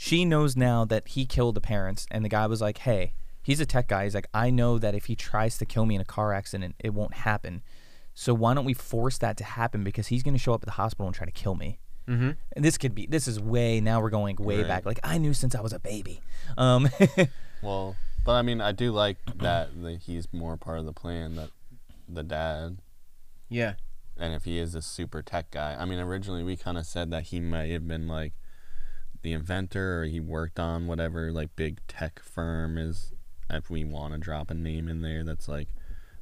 She 0.02 0.24
knows 0.24 0.56
now 0.56 0.86
that 0.86 1.08
he 1.08 1.26
killed 1.26 1.56
the 1.56 1.60
parents, 1.60 2.06
and 2.10 2.24
the 2.24 2.30
guy 2.30 2.46
was 2.46 2.62
like, 2.62 2.78
"Hey, 2.78 3.12
he's 3.42 3.60
a 3.60 3.66
tech 3.66 3.86
guy. 3.88 4.04
He's 4.04 4.14
like, 4.14 4.28
I 4.32 4.48
know 4.48 4.78
that 4.78 4.94
if 4.94 5.04
he 5.06 5.14
tries 5.14 5.58
to 5.58 5.66
kill 5.66 5.84
me 5.84 5.94
in 5.94 6.00
a 6.00 6.06
car 6.06 6.32
accident, 6.32 6.74
it 6.78 6.94
won't 6.94 7.12
happen. 7.12 7.60
So 8.14 8.32
why 8.32 8.54
don't 8.54 8.64
we 8.64 8.72
force 8.72 9.18
that 9.18 9.36
to 9.36 9.44
happen? 9.44 9.84
Because 9.84 10.06
he's 10.06 10.22
going 10.22 10.32
to 10.34 10.38
show 10.40 10.54
up 10.54 10.62
at 10.62 10.66
the 10.66 10.72
hospital 10.82 11.06
and 11.06 11.14
try 11.14 11.26
to 11.26 11.32
kill 11.32 11.54
me." 11.54 11.78
Mhm. 12.08 12.36
And 12.56 12.64
this 12.64 12.78
could 12.78 12.94
be. 12.94 13.06
This 13.06 13.28
is 13.28 13.38
way. 13.38 13.78
Now 13.82 14.00
we're 14.00 14.08
going 14.08 14.36
way 14.36 14.58
Right. 14.60 14.68
back. 14.68 14.86
Like 14.86 15.00
I 15.04 15.18
knew 15.18 15.34
since 15.34 15.54
I 15.54 15.60
was 15.60 15.74
a 15.74 15.78
baby. 15.78 16.22
Um, 16.56 16.88
Well, 17.62 17.94
but 18.24 18.32
I 18.32 18.42
mean, 18.42 18.62
I 18.62 18.72
do 18.72 18.90
like 18.92 19.18
that, 19.36 19.82
that 19.82 19.98
he's 20.06 20.32
more 20.32 20.56
part 20.56 20.78
of 20.78 20.86
the 20.86 20.94
plan. 20.94 21.36
That 21.36 21.50
the 22.08 22.22
dad, 22.22 22.78
Yeah. 23.50 23.74
and 24.16 24.32
if 24.32 24.44
he 24.44 24.58
is 24.58 24.74
a 24.74 24.80
super 24.80 25.20
tech 25.20 25.50
guy, 25.50 25.76
I 25.78 25.84
mean, 25.84 25.98
originally 25.98 26.42
we 26.42 26.56
kind 26.56 26.78
of 26.78 26.86
said 26.86 27.10
that 27.10 27.24
he 27.24 27.38
might 27.38 27.70
have 27.70 27.86
been 27.86 28.08
like 28.08 28.32
the 29.22 29.32
inventor, 29.32 30.00
or 30.00 30.04
he 30.04 30.20
worked 30.20 30.58
on 30.58 30.86
whatever 30.86 31.30
like 31.32 31.54
big 31.56 31.80
tech 31.88 32.20
firm 32.20 32.78
is. 32.78 33.12
If 33.52 33.68
we 33.68 33.84
want 33.84 34.12
to 34.14 34.18
drop 34.18 34.50
a 34.50 34.54
name 34.54 34.88
in 34.88 35.02
there, 35.02 35.24
that's 35.24 35.48
like 35.48 35.66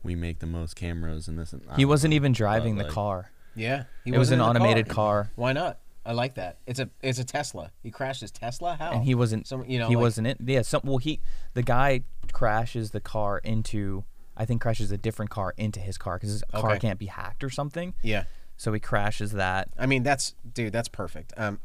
we 0.02 0.14
make 0.14 0.38
the 0.38 0.47
most 0.47 0.75
cameras 0.76 1.28
and 1.28 1.38
this. 1.38 1.52
And 1.52 1.62
I 1.69 1.76
he 1.76 1.85
wasn't 1.85 2.12
know, 2.12 2.17
even 2.17 2.33
driving 2.33 2.76
the 2.76 2.85
like, 2.85 2.93
car. 2.93 3.31
Yeah. 3.55 3.85
He 4.05 4.12
it 4.14 4.19
was 4.19 4.31
an 4.31 4.40
automated 4.40 4.88
car. 4.88 5.31
Why 5.37 5.52
not? 5.52 5.78
I 6.07 6.12
like 6.12 6.37
that. 6.37 6.57
It's 6.67 6.81
a 6.81 6.88
it's 7.02 7.19
a 7.19 7.25
Tesla. 7.25 7.71
He 7.83 7.90
crashed 7.90 8.23
his 8.23 8.31
Tesla. 8.31 8.76
How? 8.78 8.93
and 8.93 9.05
he 9.05 9.14
wasn't 9.14 9.47
Some, 9.47 9.67
you 9.69 9.78
know, 9.78 9.88
he 9.88 9.97
like- 9.97 10.02
wasn't 10.02 10.26
in 10.28 10.37
yeah 10.47 10.62
some 10.62 10.81
well 10.85 10.97
he 10.97 11.21
the 11.52 11.62
guy 11.62 12.00
crashes 12.33 12.93
the 12.93 13.00
car 13.00 13.38
into 13.38 14.05
i 14.37 14.45
think 14.45 14.61
crashes 14.62 14.90
a 14.93 14.97
different 14.99 15.31
car 15.31 15.52
into 15.57 15.81
his 15.81 15.99
car 15.99 16.17
because 16.17 16.31
his 16.31 16.43
car 16.52 16.71
Okay. 16.73 16.78
can't 16.78 16.99
be 16.99 17.07
hacked 17.07 17.43
or 17.43 17.50
something 17.50 17.95
Yeah. 18.02 18.25
so 18.57 18.73
he 18.73 18.81
crashes 18.81 19.33
that 19.33 19.69
I 19.78 19.85
mean, 19.87 20.02
that's 20.02 20.35
dude. 20.55 20.73
That's 20.73 20.88
perfect. 20.88 21.33
Um. 21.37 21.61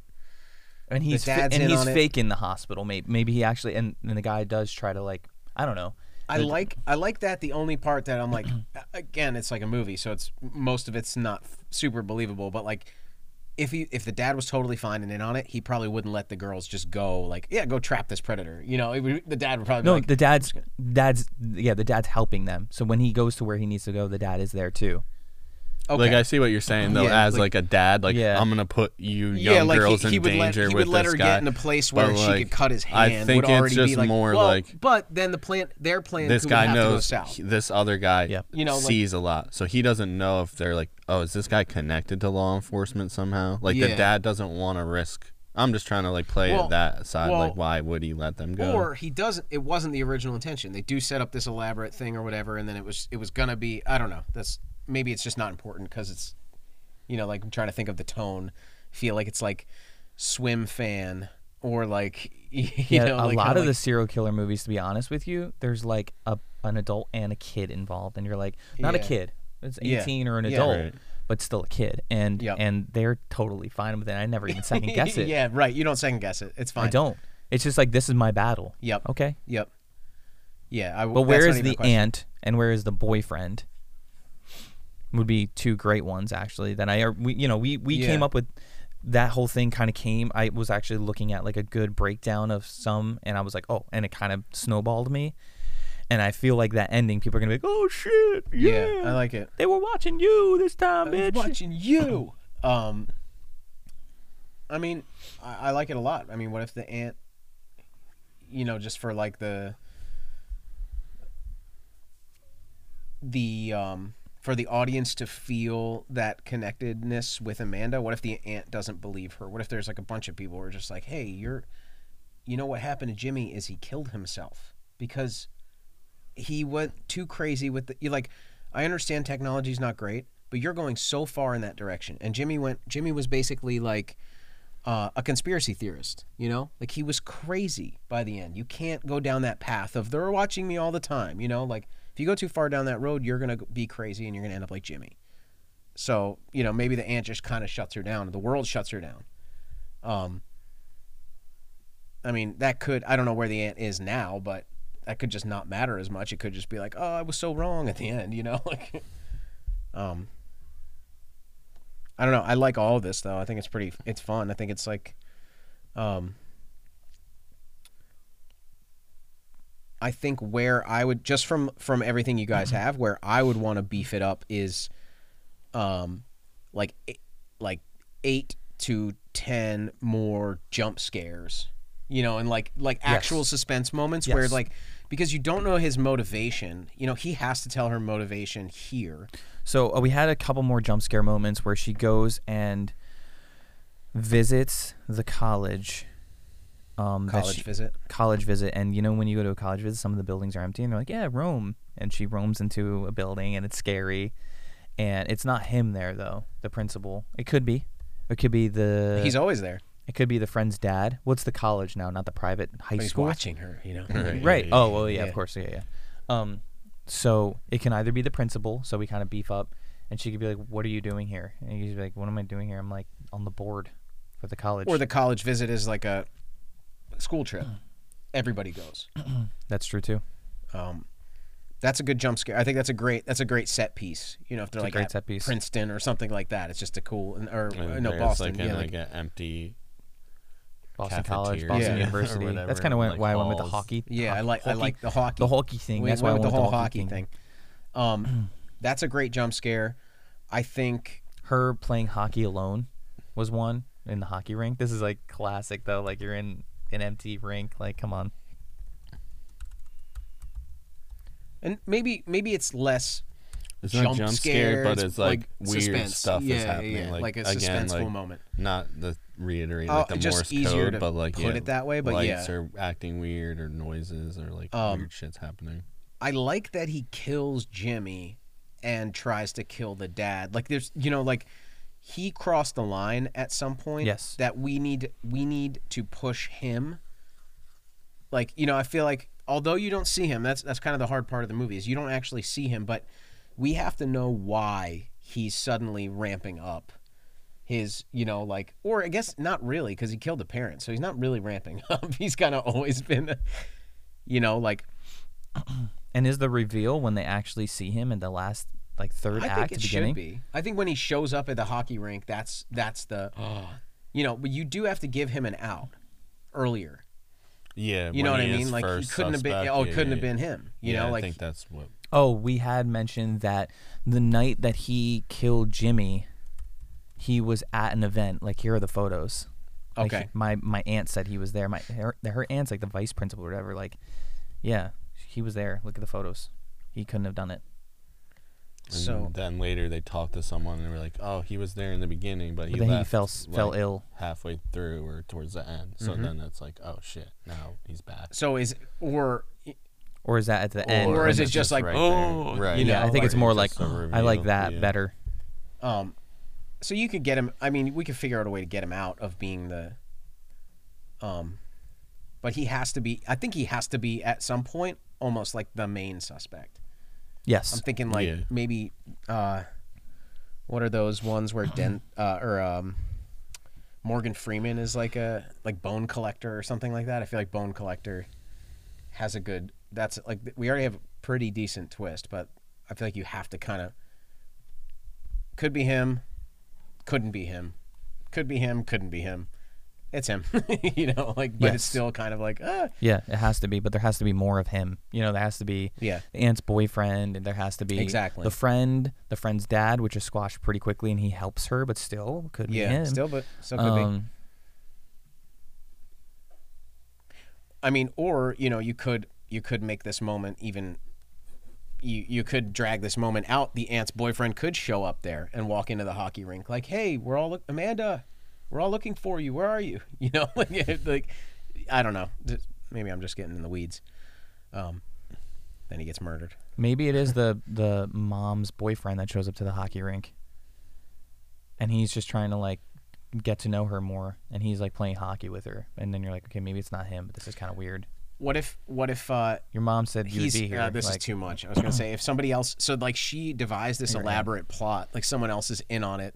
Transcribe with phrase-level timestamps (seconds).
[0.95, 3.95] And he's fa- dad's and he's fake in the hospital maybe maybe he actually and,
[4.07, 5.93] and the guy does try to like i don't know
[6.29, 7.41] I like I like that.
[7.41, 8.47] The only part that I'm like,
[8.93, 12.49] again, it's like a movie, so it's most of it's not f- super believable.
[12.49, 12.85] But like,
[13.57, 16.13] if he if the dad was totally fine and in on it, he probably wouldn't
[16.13, 18.63] let the girls just go like, yeah, go trap this predator.
[18.65, 20.53] You know, it would- the dad would probably no like, the dad's
[20.93, 23.91] dad's yeah the dad's helping them so when he goes to where he needs to
[23.91, 25.03] go the dad is there too
[25.89, 25.97] okay.
[26.01, 28.39] Like I see what you're saying though, Yeah, as like- like, a dad, like Yeah.
[28.39, 30.73] I'm gonna put you young yeah, like girls he, he in would let he with
[30.73, 31.25] would let this her guy.
[31.25, 32.99] get in a place where But, she like, could cut his hand.
[32.99, 33.27] I hand.
[33.27, 36.01] think would it's already be just like, more well, like- But then the plan, their
[36.01, 37.35] plan, this guy have to go knows south.
[37.35, 38.45] he- this other guy Yep.
[38.53, 41.33] You know, like- sees a lot, so he doesn't know if they're like, oh, is
[41.33, 43.57] this guy connected to law enforcement somehow?
[43.61, 43.87] Like Yeah.
[43.87, 45.29] the dad doesn't want to risk.
[45.55, 47.29] I'm just trying to like play Well- that side.
[47.29, 48.71] well- like, why would he let them go?
[48.71, 49.45] Or he doesn't.
[49.51, 50.71] It wasn't the original intention.
[50.71, 53.29] They do set up this elaborate thing or whatever, and then it was it was
[53.29, 53.83] gonna be.
[53.85, 54.23] I don't know.
[54.33, 56.35] That's maybe it's just not important because it's,
[57.07, 58.51] you know, like I'm trying to think of the tone.
[58.91, 59.67] Feel like it's like
[60.17, 61.29] Swimfan
[61.61, 64.77] or like you yeah know a like lot of the serial killer movies to be
[64.77, 68.55] honest with you there's like a an adult and a kid involved and you're like
[68.79, 68.99] not Yeah.
[68.99, 70.01] a kid it's Yeah.
[70.01, 70.51] 18 or an Yeah.
[70.51, 70.93] adult Right.
[71.27, 72.55] but still a kid and Yep.
[72.59, 75.73] and they're totally fine with it i never even second guess it yeah, right.
[75.73, 76.53] You don't second guess it.
[76.57, 76.87] It's fine.
[76.87, 77.17] i don't
[77.49, 79.09] it's just like this is my battle Yep.
[79.09, 79.69] okay Yep.
[80.69, 80.93] Yeah.
[81.01, 83.63] I, but where is the aunt and where is the boyfriend
[85.13, 88.23] would be two great ones actually that i are we you know we we came
[88.23, 88.47] up with
[89.03, 92.49] that whole thing kind of came i was actually looking at like a good breakdown
[92.51, 95.33] of some and i was like oh and it kind of snowballed me
[96.09, 99.09] and i feel like that ending people are gonna be like oh shit yeah, Yeah,
[99.09, 99.49] I like it.
[99.57, 102.33] they were watching you this time I bitch watching you.
[102.63, 103.09] Um,
[104.69, 105.03] I mean,
[105.43, 106.27] I, I like it a lot.
[106.31, 107.15] I mean, what if the ant
[108.49, 109.75] you know, just for like the
[113.21, 118.01] the um for the audience to feel that connectedness with Amanda.
[118.01, 119.47] What if the aunt doesn't believe her?
[119.47, 121.63] What if there's like a bunch of people who are just like, hey, you're,
[122.45, 125.47] you know, what happened to Jimmy is he killed himself because
[126.35, 128.29] he went too crazy with the you like
[128.73, 132.17] I understand technology's not great, but you're going so far in that direction.
[132.19, 134.17] And Jimmy went Jimmy was basically like
[134.83, 136.69] uh, a conspiracy theorist, you know?
[136.81, 138.57] Like he was crazy by the end.
[138.57, 141.63] You can't go down that path of they're watching me all the time, you know?
[141.63, 144.35] Like if you go too far down that road, you're going to be crazy and
[144.35, 145.17] you're going to end up like Jimmy.
[145.95, 148.31] So, you know, maybe the aunt just kind of shuts her down.
[148.31, 149.23] The world shuts her down.
[150.03, 150.41] Um
[152.25, 154.65] I mean, that could I don't know where the aunt is now, but
[155.05, 156.31] that could just not matter as much.
[156.31, 158.59] It could just be like, "Oh, I was so wrong at the end," you know?
[158.65, 159.03] Like
[159.93, 160.27] um
[162.17, 162.41] I don't know.
[162.41, 163.37] I like all of this though.
[163.37, 164.49] I think it's pretty it's fun.
[164.49, 165.15] I think it's like
[165.95, 166.35] um
[170.03, 173.57] I think where I would just from from everything you guys have, where I would
[173.57, 174.89] want to beef it up is
[175.73, 176.23] um
[176.73, 177.19] like eight,
[177.59, 177.79] like
[178.23, 181.69] 8 to 10 more jump scares
[182.09, 183.49] You know, and like like actual Yes.
[183.49, 184.71] suspense moments where like
[185.09, 186.89] because you don't know his motivation.
[186.97, 189.29] You know, he has to tell her motivation here.
[189.63, 192.91] So uh, we had a couple more jump scare moments where she goes and
[194.13, 196.05] visits the college.
[196.97, 197.93] Um, College she- visit.
[198.07, 200.23] college visit, and you know when you go to a college visit, some of the
[200.23, 203.65] buildings are empty, and they're like, "Yeah, Rome," and she roams into a building, and
[203.65, 204.31] it's scary,
[204.99, 207.25] and it's not him there though, the principal.
[207.37, 207.85] It could be,
[208.29, 209.21] it could be the.
[209.23, 209.79] He's always there.
[210.07, 211.17] It could be the friend's dad.
[211.23, 212.09] What's the college now?
[212.11, 213.25] Not the private high But he's school.
[213.25, 214.05] watching her, you know.
[214.09, 214.43] Right.
[214.43, 214.67] Right.
[214.71, 215.25] Oh yeah, well, yeah, yeah.
[215.25, 215.81] of course, yeah, yeah.
[216.29, 216.61] Um,
[217.07, 219.73] so it can either be the principal, so we kind of beef up,
[220.11, 222.37] and she could be like, "What are you doing here?" And he's like, "What am
[222.37, 223.89] I doing here?" I'm like, "On the board
[224.39, 226.25] for the college." Or the college visit is like a
[227.23, 227.65] school trip.
[228.33, 229.07] Everybody goes.
[229.69, 230.21] That's true too.
[230.73, 231.05] Um,
[231.81, 232.57] that's a good jump scare.
[232.57, 234.37] I think that's a great that's a great set piece.
[234.47, 235.45] You know, if they're It's a like great at set piece.
[235.45, 238.45] Princeton or something like that, it's just a cool or And no there's, Boston.
[238.53, 239.75] like, in, yeah, like, like, an empty.
[240.97, 242.03] Boston College, Cafeteria Boston Yeah.
[242.03, 242.45] or University.
[242.45, 243.71] whatever, That's kind of like why I went with the halls.
[243.73, 244.03] hockey.
[244.07, 245.35] yeah, I ho- like I hockey- like the hockey.
[245.39, 246.01] the hockey thing.
[246.01, 247.27] We That's why I went went with the whole hockey hockey thing.
[247.95, 248.49] Um,
[248.81, 249.97] that's a great jump scare.
[250.51, 252.87] I think Her playing hockey alone
[253.35, 254.79] was one in the hockey rink.
[254.79, 256.01] This is like classic though.
[256.01, 257.73] Like you're in an empty rink.
[257.79, 258.31] Like come on.
[261.61, 263.23] and maybe maybe it's less
[263.81, 266.15] It's not jump scare, but it's like, weird suspense.
[266.17, 266.95] stuff yeah, is happening.
[266.95, 268.41] Yeah, like, like a again, suspenseful like moment.
[268.57, 271.51] not the reiterate Oh, like the just Morse easier code, to but like put yeah,
[271.55, 272.53] it that way, but lights yeah.
[272.55, 275.83] are acting weird or noises or like Um, weird shit's happening.
[276.21, 278.37] I like that he kills Jimmy
[278.81, 280.53] and tries to kill the dad.
[280.53, 281.45] Like there's you know like
[282.05, 284.35] he crossed the line at some point Yes.
[284.37, 286.99] that we need we need to push him.
[288.29, 290.99] Like, you know, I feel like although you don't see him, that's that's kind of
[290.99, 293.05] the hard part of the movie is you don't actually see him, but
[293.55, 296.91] we have to know why he's suddenly ramping up
[297.63, 300.83] his, you know, like or I guess not really cuz he killed the parents.
[300.85, 302.13] So he's not really ramping up.
[302.15, 303.35] He's kind of always been
[304.25, 304.83] you know, like
[306.13, 308.67] And is the reveal when they actually see him in the last
[308.99, 310.09] like third I act think it beginning?
[310.11, 310.41] should be.
[310.53, 313.69] I think when he shows up at the hockey rink, that's that's the, oh.
[314.13, 315.89] you know, but you do have to give him an out
[316.53, 316.99] earlier.
[317.75, 318.69] Yeah, You know what I mean?
[318.69, 319.67] Like he couldn't have been.
[319.67, 320.69] Oh, it yeah, couldn't yeah, have been him.
[320.79, 321.87] You yeah, know, I like think that's what.
[322.11, 323.71] Oh, we had mentioned that
[324.05, 326.27] the night that he killed Jimmy,
[327.17, 328.43] he was at an event.
[328.43, 329.47] Like here are the photos.
[329.97, 330.21] Like, Okay.
[330.25, 331.67] he- my my aunt said he was there.
[331.67, 333.73] My her, her aunt's like the vice principal or whatever.
[333.73, 333.97] Like,
[334.61, 334.89] yeah,
[335.27, 335.81] he was there.
[335.83, 336.49] Look at the photos.
[336.91, 337.63] He couldn't have done it.
[338.87, 341.73] And So- then later they talked to someone and they were like, "Oh, he was
[341.73, 344.03] there in the beginning, but he But then he fell s- fell ill.
[344.15, 346.21] halfway through or towards the end." So Mhm.
[346.23, 349.45] then it's like, "Oh shit, now he's back." so is or
[350.25, 351.11] Or is that at the end?
[351.11, 352.63] Or is it just like, right oh, there.
[352.63, 352.79] right?
[352.79, 354.79] you yeah, know, I think it's more just like I like that yeah.
[354.79, 355.13] better.
[355.81, 356.15] um,
[356.79, 357.51] so you could get him.
[357.59, 359.95] I mean, we could figure out a way to get him out of being the,
[361.21, 361.59] um,
[362.41, 363.21] but he has to be.
[363.27, 366.79] I think he has to be at some point almost like the main suspect.
[367.45, 367.73] Yes.
[367.73, 368.37] I'm thinking like Yeah.
[368.49, 368.91] maybe
[369.27, 369.63] uh
[370.67, 372.95] what are those ones where Dent uh, or um
[374.03, 377.21] Morgan Freeman is like a like Bone Collector or something like that.
[377.21, 378.27] I feel like Bone Collector
[379.11, 382.49] has a good that's like we already have a pretty decent twist, but
[382.89, 383.93] I feel like you have to kind of
[385.55, 386.21] could be him,
[387.05, 387.75] couldn't be him.
[388.31, 389.47] Could be him, couldn't be him.
[390.13, 390.43] It's him.
[390.95, 393.79] you know, like but it's still kind of like ah Yeah, it has to be,
[393.79, 394.99] but there has to be more of him.
[395.11, 396.19] You know, there has to be yeah.
[396.33, 398.43] the aunt's boyfriend, and there has to be Exactly.
[398.43, 401.97] the friend, the friend's dad, which is squashed pretty quickly, and he helps her, but
[401.97, 403.05] still could be Yeah, him.
[403.07, 404.01] still but still could be.
[404.01, 404.29] um,
[407.81, 410.97] I mean, or you know, you could you could make this moment even.
[412.01, 413.75] You you could drag this moment out.
[413.75, 417.17] The aunt's boyfriend could show up there and walk into the hockey rink like, "Hey,
[417.17, 418.25] we're all look- Amanda,
[418.69, 419.53] we're all looking for you.
[419.53, 421.27] Where are you?" You know, like, like
[421.91, 422.29] I don't know.
[422.91, 424.01] Maybe I'm just getting in the weeds.
[424.71, 425.01] Um,
[425.89, 426.55] then he gets murdered.
[426.77, 430.33] maybe it is the the mom's boyfriend that shows up to the hockey rink,
[431.79, 432.79] and he's just trying to like
[433.41, 436.31] get to know her more, and he's like playing hockey with her, and then you're
[436.31, 438.07] like, okay, maybe it's not him, but this is kind of weird.
[438.39, 440.81] What if what if uh, Your mom said you would be here.
[440.81, 441.65] uh, this like, is too much.
[441.65, 445.23] I was gonna say if somebody else, so like she devised this elaborate plot, like
[445.23, 446.35] someone else is in on it,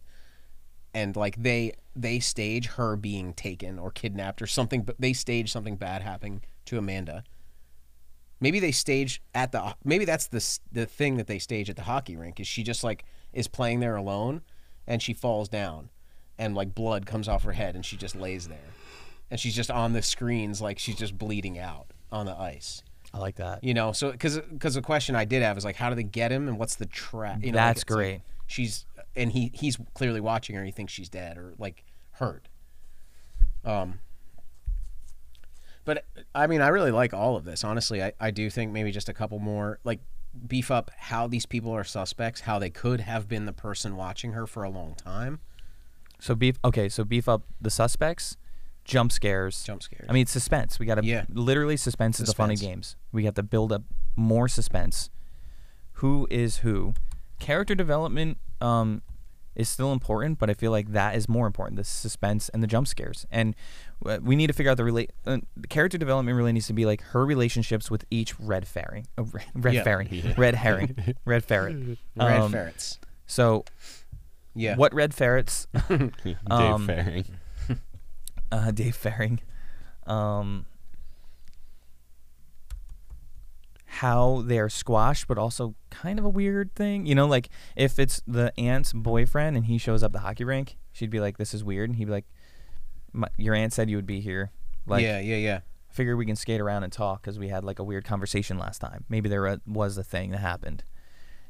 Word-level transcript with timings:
and 0.93 1.15
like 1.15 1.35
they 1.41 1.73
they 2.01 2.19
stage 2.19 2.67
her 2.67 2.95
being 2.95 3.33
taken 3.33 3.79
or 3.79 3.91
kidnapped 3.91 4.41
or 4.41 4.47
something, 4.47 4.83
but 4.83 4.95
they 4.99 5.13
stage 5.13 5.51
something 5.51 5.75
bad 5.75 6.01
happening 6.01 6.41
to 6.65 6.77
Amanda. 6.77 7.23
Maybe 8.39 8.59
they 8.59 8.71
stage 8.71 9.21
at 9.33 9.51
the 9.51 9.75
maybe 9.83 10.05
that's 10.05 10.27
the 10.27 10.59
the 10.71 10.85
thing 10.85 11.17
that 11.17 11.27
they 11.27 11.39
stage 11.39 11.69
at 11.69 11.75
the 11.75 11.83
hockey 11.83 12.15
rink 12.15 12.39
is 12.39 12.47
she 12.47 12.61
just 12.63 12.83
like 12.83 13.03
is 13.33 13.47
playing 13.47 13.79
there 13.79 13.95
alone, 13.95 14.41
and 14.85 15.01
she 15.01 15.13
falls 15.13 15.49
down, 15.49 15.89
and 16.37 16.53
like 16.53 16.75
blood 16.75 17.05
comes 17.05 17.27
off 17.27 17.43
her 17.43 17.53
head 17.53 17.75
and 17.75 17.83
she 17.85 17.97
just 17.97 18.15
lays 18.15 18.47
there, 18.47 18.73
and 19.31 19.39
she's 19.39 19.55
just 19.55 19.71
on 19.71 19.93
the 19.93 20.01
screens 20.03 20.61
like 20.61 20.77
she's 20.77 20.95
just 20.95 21.17
bleeding 21.17 21.57
out 21.57 21.87
on 22.11 22.25
the 22.27 22.35
ice. 22.35 22.83
I 23.13 23.19
like 23.19 23.37
that. 23.37 23.63
You 23.63 23.73
know, 23.73 23.91
so 23.91 24.11
because 24.11 24.37
because 24.37 24.75
the 24.75 24.81
question 24.83 25.15
I 25.15 25.25
did 25.25 25.41
have 25.41 25.57
is 25.57 25.65
like, 25.65 25.75
how 25.75 25.89
do 25.89 25.95
they 25.95 26.03
get 26.03 26.31
him, 26.31 26.47
and 26.47 26.59
what's 26.59 26.75
the 26.75 26.85
trap? 26.85 27.43
You 27.43 27.51
know, 27.53 27.57
That's 27.57 27.79
like 27.81 27.87
great. 27.87 28.21
she's 28.45 28.85
and 29.17 29.31
he 29.31 29.51
he's 29.53 29.77
clearly 29.93 30.21
watching 30.21 30.55
her. 30.55 30.61
and 30.61 30.67
He 30.67 30.71
thinks 30.71 30.93
she's 30.93 31.09
dead 31.09 31.37
or 31.37 31.53
like 31.57 31.83
hurt. 32.11 32.47
Um. 33.65 33.99
But 35.85 36.05
I 36.35 36.47
mean, 36.47 36.61
I 36.61 36.67
really 36.67 36.91
like 36.91 37.13
all 37.13 37.35
of 37.37 37.45
this. 37.45 37.63
Honestly, 37.63 38.03
I, 38.03 38.11
I 38.19 38.31
do 38.31 38.49
think 38.49 38.71
maybe 38.73 38.91
just 38.91 39.07
a 39.09 39.13
couple 39.13 39.39
more, 39.39 39.79
like 39.85 39.99
beef 40.47 40.69
up 40.69 40.91
how 40.97 41.27
these 41.27 41.45
people 41.45 41.71
are 41.71 41.83
suspects, 41.85 42.41
how 42.41 42.59
they 42.59 42.69
could 42.69 42.99
have 43.01 43.27
been 43.29 43.45
the 43.45 43.53
person 43.53 43.95
watching 43.95 44.33
her 44.33 44.45
for 44.45 44.63
a 44.63 44.69
long 44.69 44.95
time. 44.95 45.39
So 46.19 46.35
beef. 46.35 46.59
Okay, 46.65 46.89
so 46.89 47.03
beef 47.05 47.29
up 47.29 47.43
the 47.61 47.69
suspects, 47.69 48.35
jump 48.83 49.13
scares. 49.13 49.63
Jump 49.63 49.81
scares. 49.81 50.05
I 50.09 50.13
mean, 50.13 50.23
it's 50.23 50.31
suspense. 50.31 50.77
We 50.77 50.85
got 50.85 50.95
to 50.95 51.05
Yeah. 51.05 51.23
literally 51.29 51.77
suspense, 51.77 52.19
is 52.19 52.27
the 52.27 52.35
funny 52.35 52.55
Suspense. 52.57 52.69
games. 52.75 52.95
We 53.13 53.23
have 53.25 53.35
to 53.35 53.43
build 53.43 53.71
up 53.71 53.83
more 54.17 54.47
suspense. 54.49 55.09
Who 55.93 56.27
is 56.29 56.57
who? 56.57 56.95
Character 57.39 57.75
development 57.75 58.39
um, 58.61 59.01
is 59.55 59.67
still 59.67 59.91
important, 59.91 60.37
but 60.37 60.49
I 60.49 60.53
feel 60.53 60.69
like 60.71 60.91
that 60.91 61.15
is 61.15 61.27
more 61.27 61.47
important. 61.47 61.77
The 61.77 61.83
suspense 61.83 62.49
and 62.49 62.61
the 62.61 62.67
jump 62.67 62.87
scares, 62.87 63.25
and 63.31 63.55
we 64.21 64.35
need 64.35 64.47
to 64.47 64.53
figure 64.53 64.71
out 64.71 64.77
the 64.77 64.83
relate. 64.83 65.11
Uh, 65.25 65.37
the 65.55 65.67
character 65.67 65.97
development 65.97 66.37
really 66.37 66.53
needs 66.53 66.67
to 66.67 66.73
be 66.73 66.85
like 66.85 67.01
her 67.01 67.25
relationships 67.25 67.89
with 67.89 68.05
each 68.11 68.39
red 68.39 68.67
fairy, 68.67 69.05
uh, 69.17 69.23
red, 69.23 69.45
red 69.55 69.73
Yeah. 69.73 69.83
fairy, 69.83 70.07
Yeah. 70.11 70.33
red 70.37 70.55
herring, 70.55 71.15
red 71.25 71.43
ferret. 71.43 71.97
Red 72.15 72.41
Um, 72.41 72.51
ferrets. 72.51 72.99
So, 73.25 73.65
Yeah. 74.55 74.75
what 74.75 74.93
red 74.93 75.13
ferrets? 75.13 75.67
Dave 75.89 76.11
Um, 76.49 76.85
Faring. 76.87 77.25
uh, 78.51 78.71
Dave 78.71 78.95
Faring, 78.95 79.39
um, 80.05 80.65
how 84.01 84.43
they're 84.45 84.69
squashed, 84.69 85.27
but 85.27 85.37
also 85.37 85.75
kind 85.89 86.19
of 86.19 86.25
a 86.25 86.29
weird 86.29 86.73
thing. 86.75 87.05
You 87.05 87.15
know, 87.15 87.25
like 87.27 87.49
if 87.75 87.97
it's 87.99 88.21
the 88.27 88.51
aunt's 88.59 88.93
boyfriend 88.93 89.55
and 89.57 89.65
he 89.65 89.77
shows 89.77 90.03
up 90.03 90.11
the 90.11 90.19
hockey 90.19 90.43
rink, 90.43 90.77
she'd 90.91 91.09
be 91.09 91.19
like, 91.19 91.37
"This 91.37 91.53
is 91.53 91.63
weird," 91.63 91.89
and 91.89 91.97
he'd 91.97 92.05
be 92.05 92.11
like, 92.11 92.25
"Your 93.37 93.55
aunt 93.55 93.73
said 93.73 93.89
you 93.89 93.95
would 93.95 94.05
be 94.05 94.19
here." 94.19 94.51
Like, 94.85 95.03
yeah, 95.03 95.19
yeah, 95.19 95.35
yeah. 95.37 95.59
figure 95.89 96.15
we 96.15 96.25
can 96.25 96.35
skate 96.35 96.61
around 96.61 96.83
and 96.83 96.93
talk 96.93 97.21
because 97.21 97.39
we 97.39 97.47
had 97.49 97.63
like 97.63 97.79
a 97.79 97.83
weird 97.83 98.05
conversation 98.05 98.57
last 98.59 98.79
time. 98.79 99.03
Maybe 99.09 99.29
there 99.29 99.59
was 99.65 99.97
a 99.97 100.03
thing 100.03 100.29
that 100.31 100.39
happened, 100.39 100.83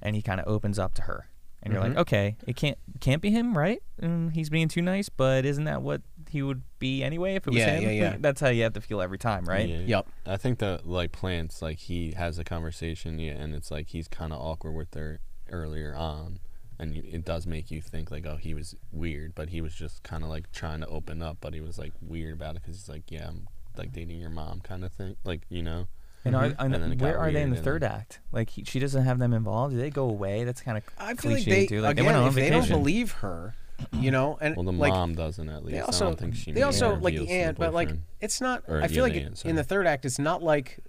and 0.02 0.16
he 0.16 0.22
kind 0.22 0.40
of 0.40 0.48
opens 0.48 0.80
up 0.80 0.94
to 0.96 1.02
her, 1.04 1.30
and 1.62 1.74
you're 1.74 1.84
Mhm. 1.84 1.90
like, 1.90 1.98
okay, 1.98 2.38
it 2.48 2.56
can't 2.56 2.78
can't 3.02 3.22
be 3.22 3.30
him, 3.32 3.58
right? 3.58 3.82
Mm, 4.02 4.32
he's 4.34 4.50
being 4.50 4.70
too 4.70 4.82
nice, 4.82 5.10
but 5.10 5.44
isn't 5.46 5.66
that 5.66 5.82
what 5.82 6.02
he 6.30 6.42
would 6.42 6.62
be 6.80 7.04
anyway 7.04 7.36
if 7.36 7.48
it 7.48 7.52
was 7.52 7.58
Yeah, 7.60 7.76
him? 7.78 7.84
yeah, 7.84 7.90
yeah. 7.90 8.16
That's 8.20 8.40
how 8.42 8.50
you 8.50 8.64
have 8.64 8.74
to 8.74 8.82
feel 8.82 9.02
every 9.02 9.18
time, 9.18 9.46
right? 9.46 9.68
Yeah. 9.68 9.80
Yep. 9.80 10.08
I 10.26 10.38
think 10.38 10.60
that 10.60 10.88
like 10.88 11.12
plants, 11.12 11.62
like 11.62 11.78
he 11.80 12.12
has 12.14 12.38
a 12.40 12.44
conversation, 12.44 13.20
yeah, 13.20 13.32
and 13.34 13.54
it's 13.56 13.72
like 13.72 13.88
he's 13.90 14.08
kind 14.08 14.32
of 14.34 14.40
awkward 14.40 14.74
with 14.74 14.94
her 14.94 15.20
earlier 15.52 15.96
on, 15.96 16.40
and 16.80 16.96
you, 16.96 17.04
it 17.12 17.26
does 17.26 17.48
make 17.48 17.72
you 17.72 17.82
think 17.82 18.12
like, 18.12 18.26
oh, 18.26 18.36
he 18.38 18.54
was 18.54 18.76
weird, 18.92 19.34
but 19.36 19.50
he 19.50 19.62
was 19.62 19.74
just 19.74 20.04
kind 20.04 20.24
of 20.24 20.30
like 20.30 20.52
trying 20.52 20.82
to 20.82 20.88
open 20.88 21.22
up, 21.22 21.38
but 21.42 21.54
he 21.54 21.62
was 21.62 21.78
like 21.78 21.94
weird 22.02 22.34
about 22.34 22.56
it 22.56 22.62
because 22.64 22.76
he's 22.78 22.90
like, 22.90 23.10
yeah, 23.10 23.28
I'm 23.28 23.48
like 23.78 23.92
dating 23.94 24.20
your 24.20 24.30
mom, 24.30 24.60
kind 24.62 24.84
of 24.84 24.92
thing, 24.94 25.16
like 25.24 25.42
you 25.50 25.64
know. 25.64 25.88
And 26.26 26.36
are 26.36 26.46
Mhm. 26.50 26.56
and 26.60 26.74
And 26.74 26.84
then 26.84 26.92
it 26.94 27.02
where 27.02 27.14
got 27.14 27.20
are 27.20 27.32
they 27.32 27.42
in 27.42 27.52
the 27.52 27.56
and 27.58 27.64
third 27.64 27.84
then- 27.84 27.92
act? 27.92 28.20
Like 28.34 28.50
he, 28.50 28.64
she 28.66 28.80
doesn't 28.80 29.06
have 29.06 29.18
them 29.20 29.34
involved. 29.34 29.74
Do 29.76 29.80
they 29.80 29.90
go 29.92 30.10
away? 30.10 30.44
That's 30.44 30.60
kind 30.62 30.78
of 30.78 30.84
I 30.98 31.14
feel 31.14 31.32
like 31.32 31.44
cliche 31.44 31.52
they 31.62 31.66
too. 31.68 31.82
Like 31.82 31.92
again, 31.92 32.04
they 32.06 32.12
went 32.12 32.18
on 32.18 32.28
if 32.28 32.34
they 32.36 32.50
don't 32.50 32.62
vacation. 32.64 32.80
believe 32.80 33.12
her, 33.14 33.56
you 33.94 34.12
know, 34.12 34.38
and 34.42 34.56
Well, 34.56 34.66
the 34.66 34.72
like 34.72 34.92
mom 34.92 35.14
doesn't 35.16 35.50
at 35.50 35.64
least. 35.64 35.74
they 35.76 35.80
I 35.82 35.86
also 35.86 36.06
don't 36.06 36.20
think 36.20 36.36
she. 36.36 36.52
they 36.52 36.64
also 36.64 36.90
reveals 36.96 37.04
like 37.04 37.14
to 37.14 37.20
the 37.22 37.26
the 37.26 37.32
aunt, 37.34 37.58
but 37.58 37.74
like 37.74 37.92
it's 38.20 38.42
not. 38.42 38.64
Or, 38.68 38.82
I 38.82 38.88
feel 38.88 39.04
like 39.04 39.16
aunt, 39.16 39.46
in 39.46 39.56
the 39.56 39.64
third 39.64 39.88
act, 39.88 40.06
it's 40.06 40.20
not 40.20 40.42
like 40.44 40.80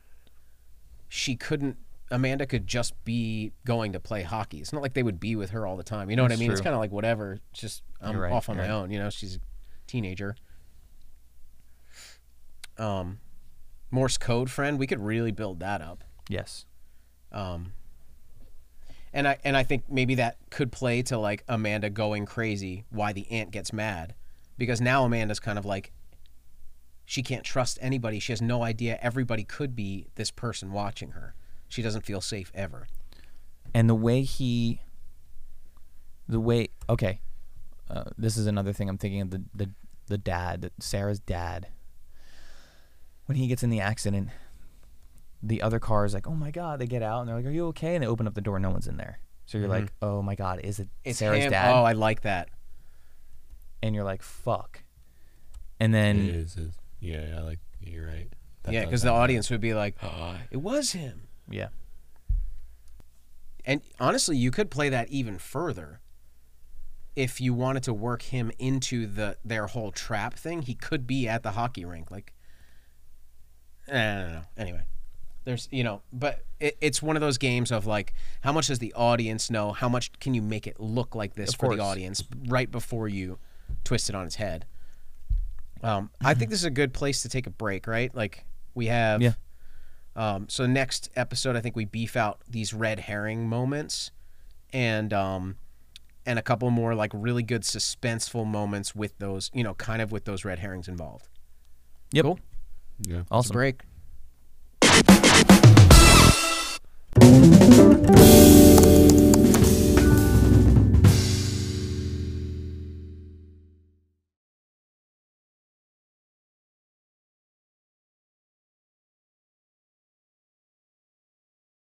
she 1.08 1.36
couldn't. 1.36 1.76
Amanda 2.10 2.46
could 2.46 2.66
just 2.66 2.94
be 3.04 3.52
going 3.66 3.92
to 3.92 4.00
play 4.00 4.22
hockey. 4.22 4.60
It's 4.60 4.72
not 4.72 4.80
like 4.80 4.94
they 4.94 5.02
would 5.02 5.20
be 5.20 5.36
with 5.36 5.50
her 5.50 5.66
all 5.66 5.76
the 5.76 5.82
time. 5.82 6.08
You 6.08 6.16
know 6.16 6.22
what 6.22 6.32
I 6.32 6.36
That's 6.36 6.40
mean? 6.40 6.52
It's 6.52 6.60
kind 6.62 6.74
of 6.74 6.80
like 6.80 6.90
whatever. 6.90 7.38
It's 7.50 7.60
just 7.60 7.82
I'm 8.00 8.16
right, 8.16 8.32
off 8.32 8.48
on 8.48 8.56
my 8.56 8.62
right. 8.62 8.70
own. 8.70 8.90
You 8.90 8.98
know, 8.98 9.10
she's 9.10 9.36
a 9.36 9.40
teenager. 9.86 10.34
Um, 12.78 13.18
Morse 13.90 14.16
code 14.18 14.50
friend. 14.50 14.78
We 14.78 14.86
could 14.86 15.00
really 15.00 15.32
build 15.32 15.60
that 15.60 15.80
up. 15.82 16.04
yes. 16.28 16.64
Um, 17.30 17.72
and 19.12 19.26
I 19.28 19.38
and 19.44 19.56
I 19.56 19.62
think 19.62 19.84
maybe 19.90 20.14
that 20.16 20.36
could 20.50 20.70
play 20.72 21.02
to 21.02 21.18
like 21.18 21.44
Amanda 21.48 21.90
going 21.90 22.26
crazy. 22.26 22.84
Why 22.90 23.12
the 23.12 23.30
aunt 23.30 23.50
gets 23.50 23.72
mad, 23.72 24.14
because 24.56 24.80
now 24.80 25.04
Amanda's 25.04 25.40
kind 25.40 25.58
of 25.58 25.64
like 25.64 25.92
she 27.04 27.22
can't 27.22 27.44
trust 27.44 27.78
anybody. 27.80 28.18
She 28.18 28.32
has 28.32 28.42
no 28.42 28.62
idea 28.62 28.98
everybody 29.00 29.44
could 29.44 29.74
be 29.74 30.08
this 30.16 30.30
person 30.30 30.72
watching 30.72 31.10
her. 31.12 31.34
She 31.68 31.82
doesn't 31.82 32.02
feel 32.06 32.20
safe 32.20 32.50
ever. 32.54 32.86
and 33.74 33.88
the 33.88 33.94
way 33.94 34.22
he 34.22 34.80
the 36.28 36.40
way 36.40 36.68
okay 36.88 37.20
uh, 37.90 38.04
this 38.16 38.36
is 38.36 38.46
another 38.46 38.72
thing 38.72 38.88
i'm 38.88 38.98
thinking 38.98 39.20
of 39.20 39.30
the 39.30 39.42
the, 39.54 39.70
the 40.06 40.18
dad 40.18 40.70
sarah's 40.78 41.20
dad 41.20 41.68
when 43.26 43.36
he 43.36 43.46
gets 43.46 43.62
in 43.62 43.70
the 43.70 43.80
accident 43.80 44.28
the 45.42 45.62
other 45.62 45.78
car 45.78 46.04
is 46.04 46.12
like 46.14 46.26
oh 46.26 46.34
my 46.34 46.50
god 46.50 46.78
they 46.80 46.86
get 46.86 47.02
out 47.02 47.20
and 47.20 47.28
they're 47.28 47.36
like 47.36 47.46
are 47.46 47.50
you 47.50 47.66
okay 47.68 47.94
and 47.94 48.02
they 48.02 48.08
open 48.08 48.26
up 48.26 48.34
the 48.34 48.40
door 48.40 48.58
no 48.58 48.70
one's 48.70 48.86
in 48.88 48.96
there 48.96 49.20
so 49.46 49.56
you're 49.58 49.68
like 49.68 49.92
oh 50.02 50.20
my 50.22 50.34
god 50.34 50.60
is 50.64 50.78
it 50.80 50.84
Mm-hmm. 50.88 51.10
It's 51.10 51.18
sarah's 51.18 51.44
him. 51.44 51.50
dad 51.52 51.72
Oh, 51.72 51.84
I 51.84 51.92
like 51.92 52.22
that. 52.22 52.48
and 53.82 53.94
you're 53.94 54.04
like 54.04 54.22
fuck 54.22 54.82
and 55.80 55.94
then 55.94 56.28
is, 56.28 56.56
is. 56.56 56.74
Yeah, 57.00 57.36
I 57.38 57.42
like. 57.42 57.60
You're 57.80 58.04
right. 58.08 58.26
That 58.64 58.74
yeah, 58.74 58.84
because 58.84 59.02
the 59.02 59.12
audience 59.12 59.48
would 59.50 59.60
be 59.60 59.72
like, 59.74 59.94
"Oh, 60.02 60.34
it 60.50 60.56
was 60.56 60.90
him." 60.90 61.28
yeah 61.48 61.68
And 63.64 63.80
honestly, 64.00 64.36
you 64.36 64.50
could 64.50 64.68
play 64.72 64.88
that 64.88 65.08
even 65.10 65.38
further. 65.38 66.00
If 67.14 67.40
you 67.40 67.54
wanted 67.54 67.84
to 67.84 67.94
work 67.94 68.22
him 68.22 68.50
into 68.58 69.06
the 69.06 69.36
their 69.44 69.68
whole 69.68 69.92
trap 69.92 70.34
thing, 70.34 70.62
he 70.62 70.74
could 70.74 71.06
be 71.06 71.28
at 71.28 71.44
the 71.44 71.52
hockey 71.52 71.84
rink. 71.84 72.10
Like, 72.10 72.34
I 73.86 73.92
don't 73.92 74.32
know. 74.32 74.42
Anyway, 74.56 74.82
there's 75.48 75.66
you 75.70 75.82
know, 75.82 76.02
but 76.12 76.44
it, 76.60 76.76
it's 76.82 77.00
one 77.00 77.16
of 77.16 77.22
those 77.22 77.38
games 77.38 77.72
of 77.72 77.86
like, 77.86 78.12
how 78.42 78.52
much 78.52 78.66
does 78.66 78.80
the 78.80 78.92
audience 78.92 79.50
know? 79.50 79.72
How 79.72 79.88
much 79.88 80.12
can 80.20 80.34
you 80.34 80.42
make 80.42 80.66
it 80.66 80.78
look 80.78 81.14
like 81.14 81.34
this 81.34 81.54
Of 81.54 81.56
for 81.56 81.74
the 81.74 81.82
audience 81.82 82.22
right 82.48 82.70
before 82.70 83.08
you 83.08 83.38
twist 83.82 84.10
it 84.10 84.14
on 84.14 84.26
its 84.26 84.34
head? 84.34 84.66
Um, 85.82 86.10
I 86.22 86.34
think 86.34 86.50
this 86.50 86.58
is 86.58 86.66
a 86.66 86.70
good 86.70 86.92
place 86.92 87.22
to 87.22 87.30
take 87.30 87.46
a 87.46 87.50
break. 87.50 87.86
Right, 87.86 88.14
like 88.14 88.44
we 88.74 88.88
have. 88.88 89.22
Yeah. 89.22 89.32
Um, 90.16 90.50
so 90.50 90.66
next 90.66 91.08
episode, 91.16 91.56
I 91.56 91.60
think 91.60 91.76
we 91.76 91.86
beef 91.86 92.14
out 92.14 92.42
these 92.46 92.74
red 92.74 93.00
herring 93.00 93.48
moments, 93.48 94.10
and 94.70 95.14
um, 95.14 95.56
and 96.26 96.38
a 96.38 96.42
couple 96.42 96.68
more 96.70 96.94
like 96.94 97.10
really 97.14 97.42
good 97.42 97.62
suspenseful 97.62 98.46
moments 98.46 98.94
with 98.94 99.16
those, 99.18 99.50
you 99.54 99.64
know, 99.64 99.72
kind 99.72 100.02
of 100.02 100.12
with 100.12 100.26
those 100.26 100.44
red 100.44 100.58
herrings 100.58 100.88
involved. 100.88 101.26
yep 102.12 102.26
Cool. 102.26 102.38
Yeah. 103.00 103.16
Let's 103.16 103.28
awesome 103.30 103.54
break. 103.54 103.80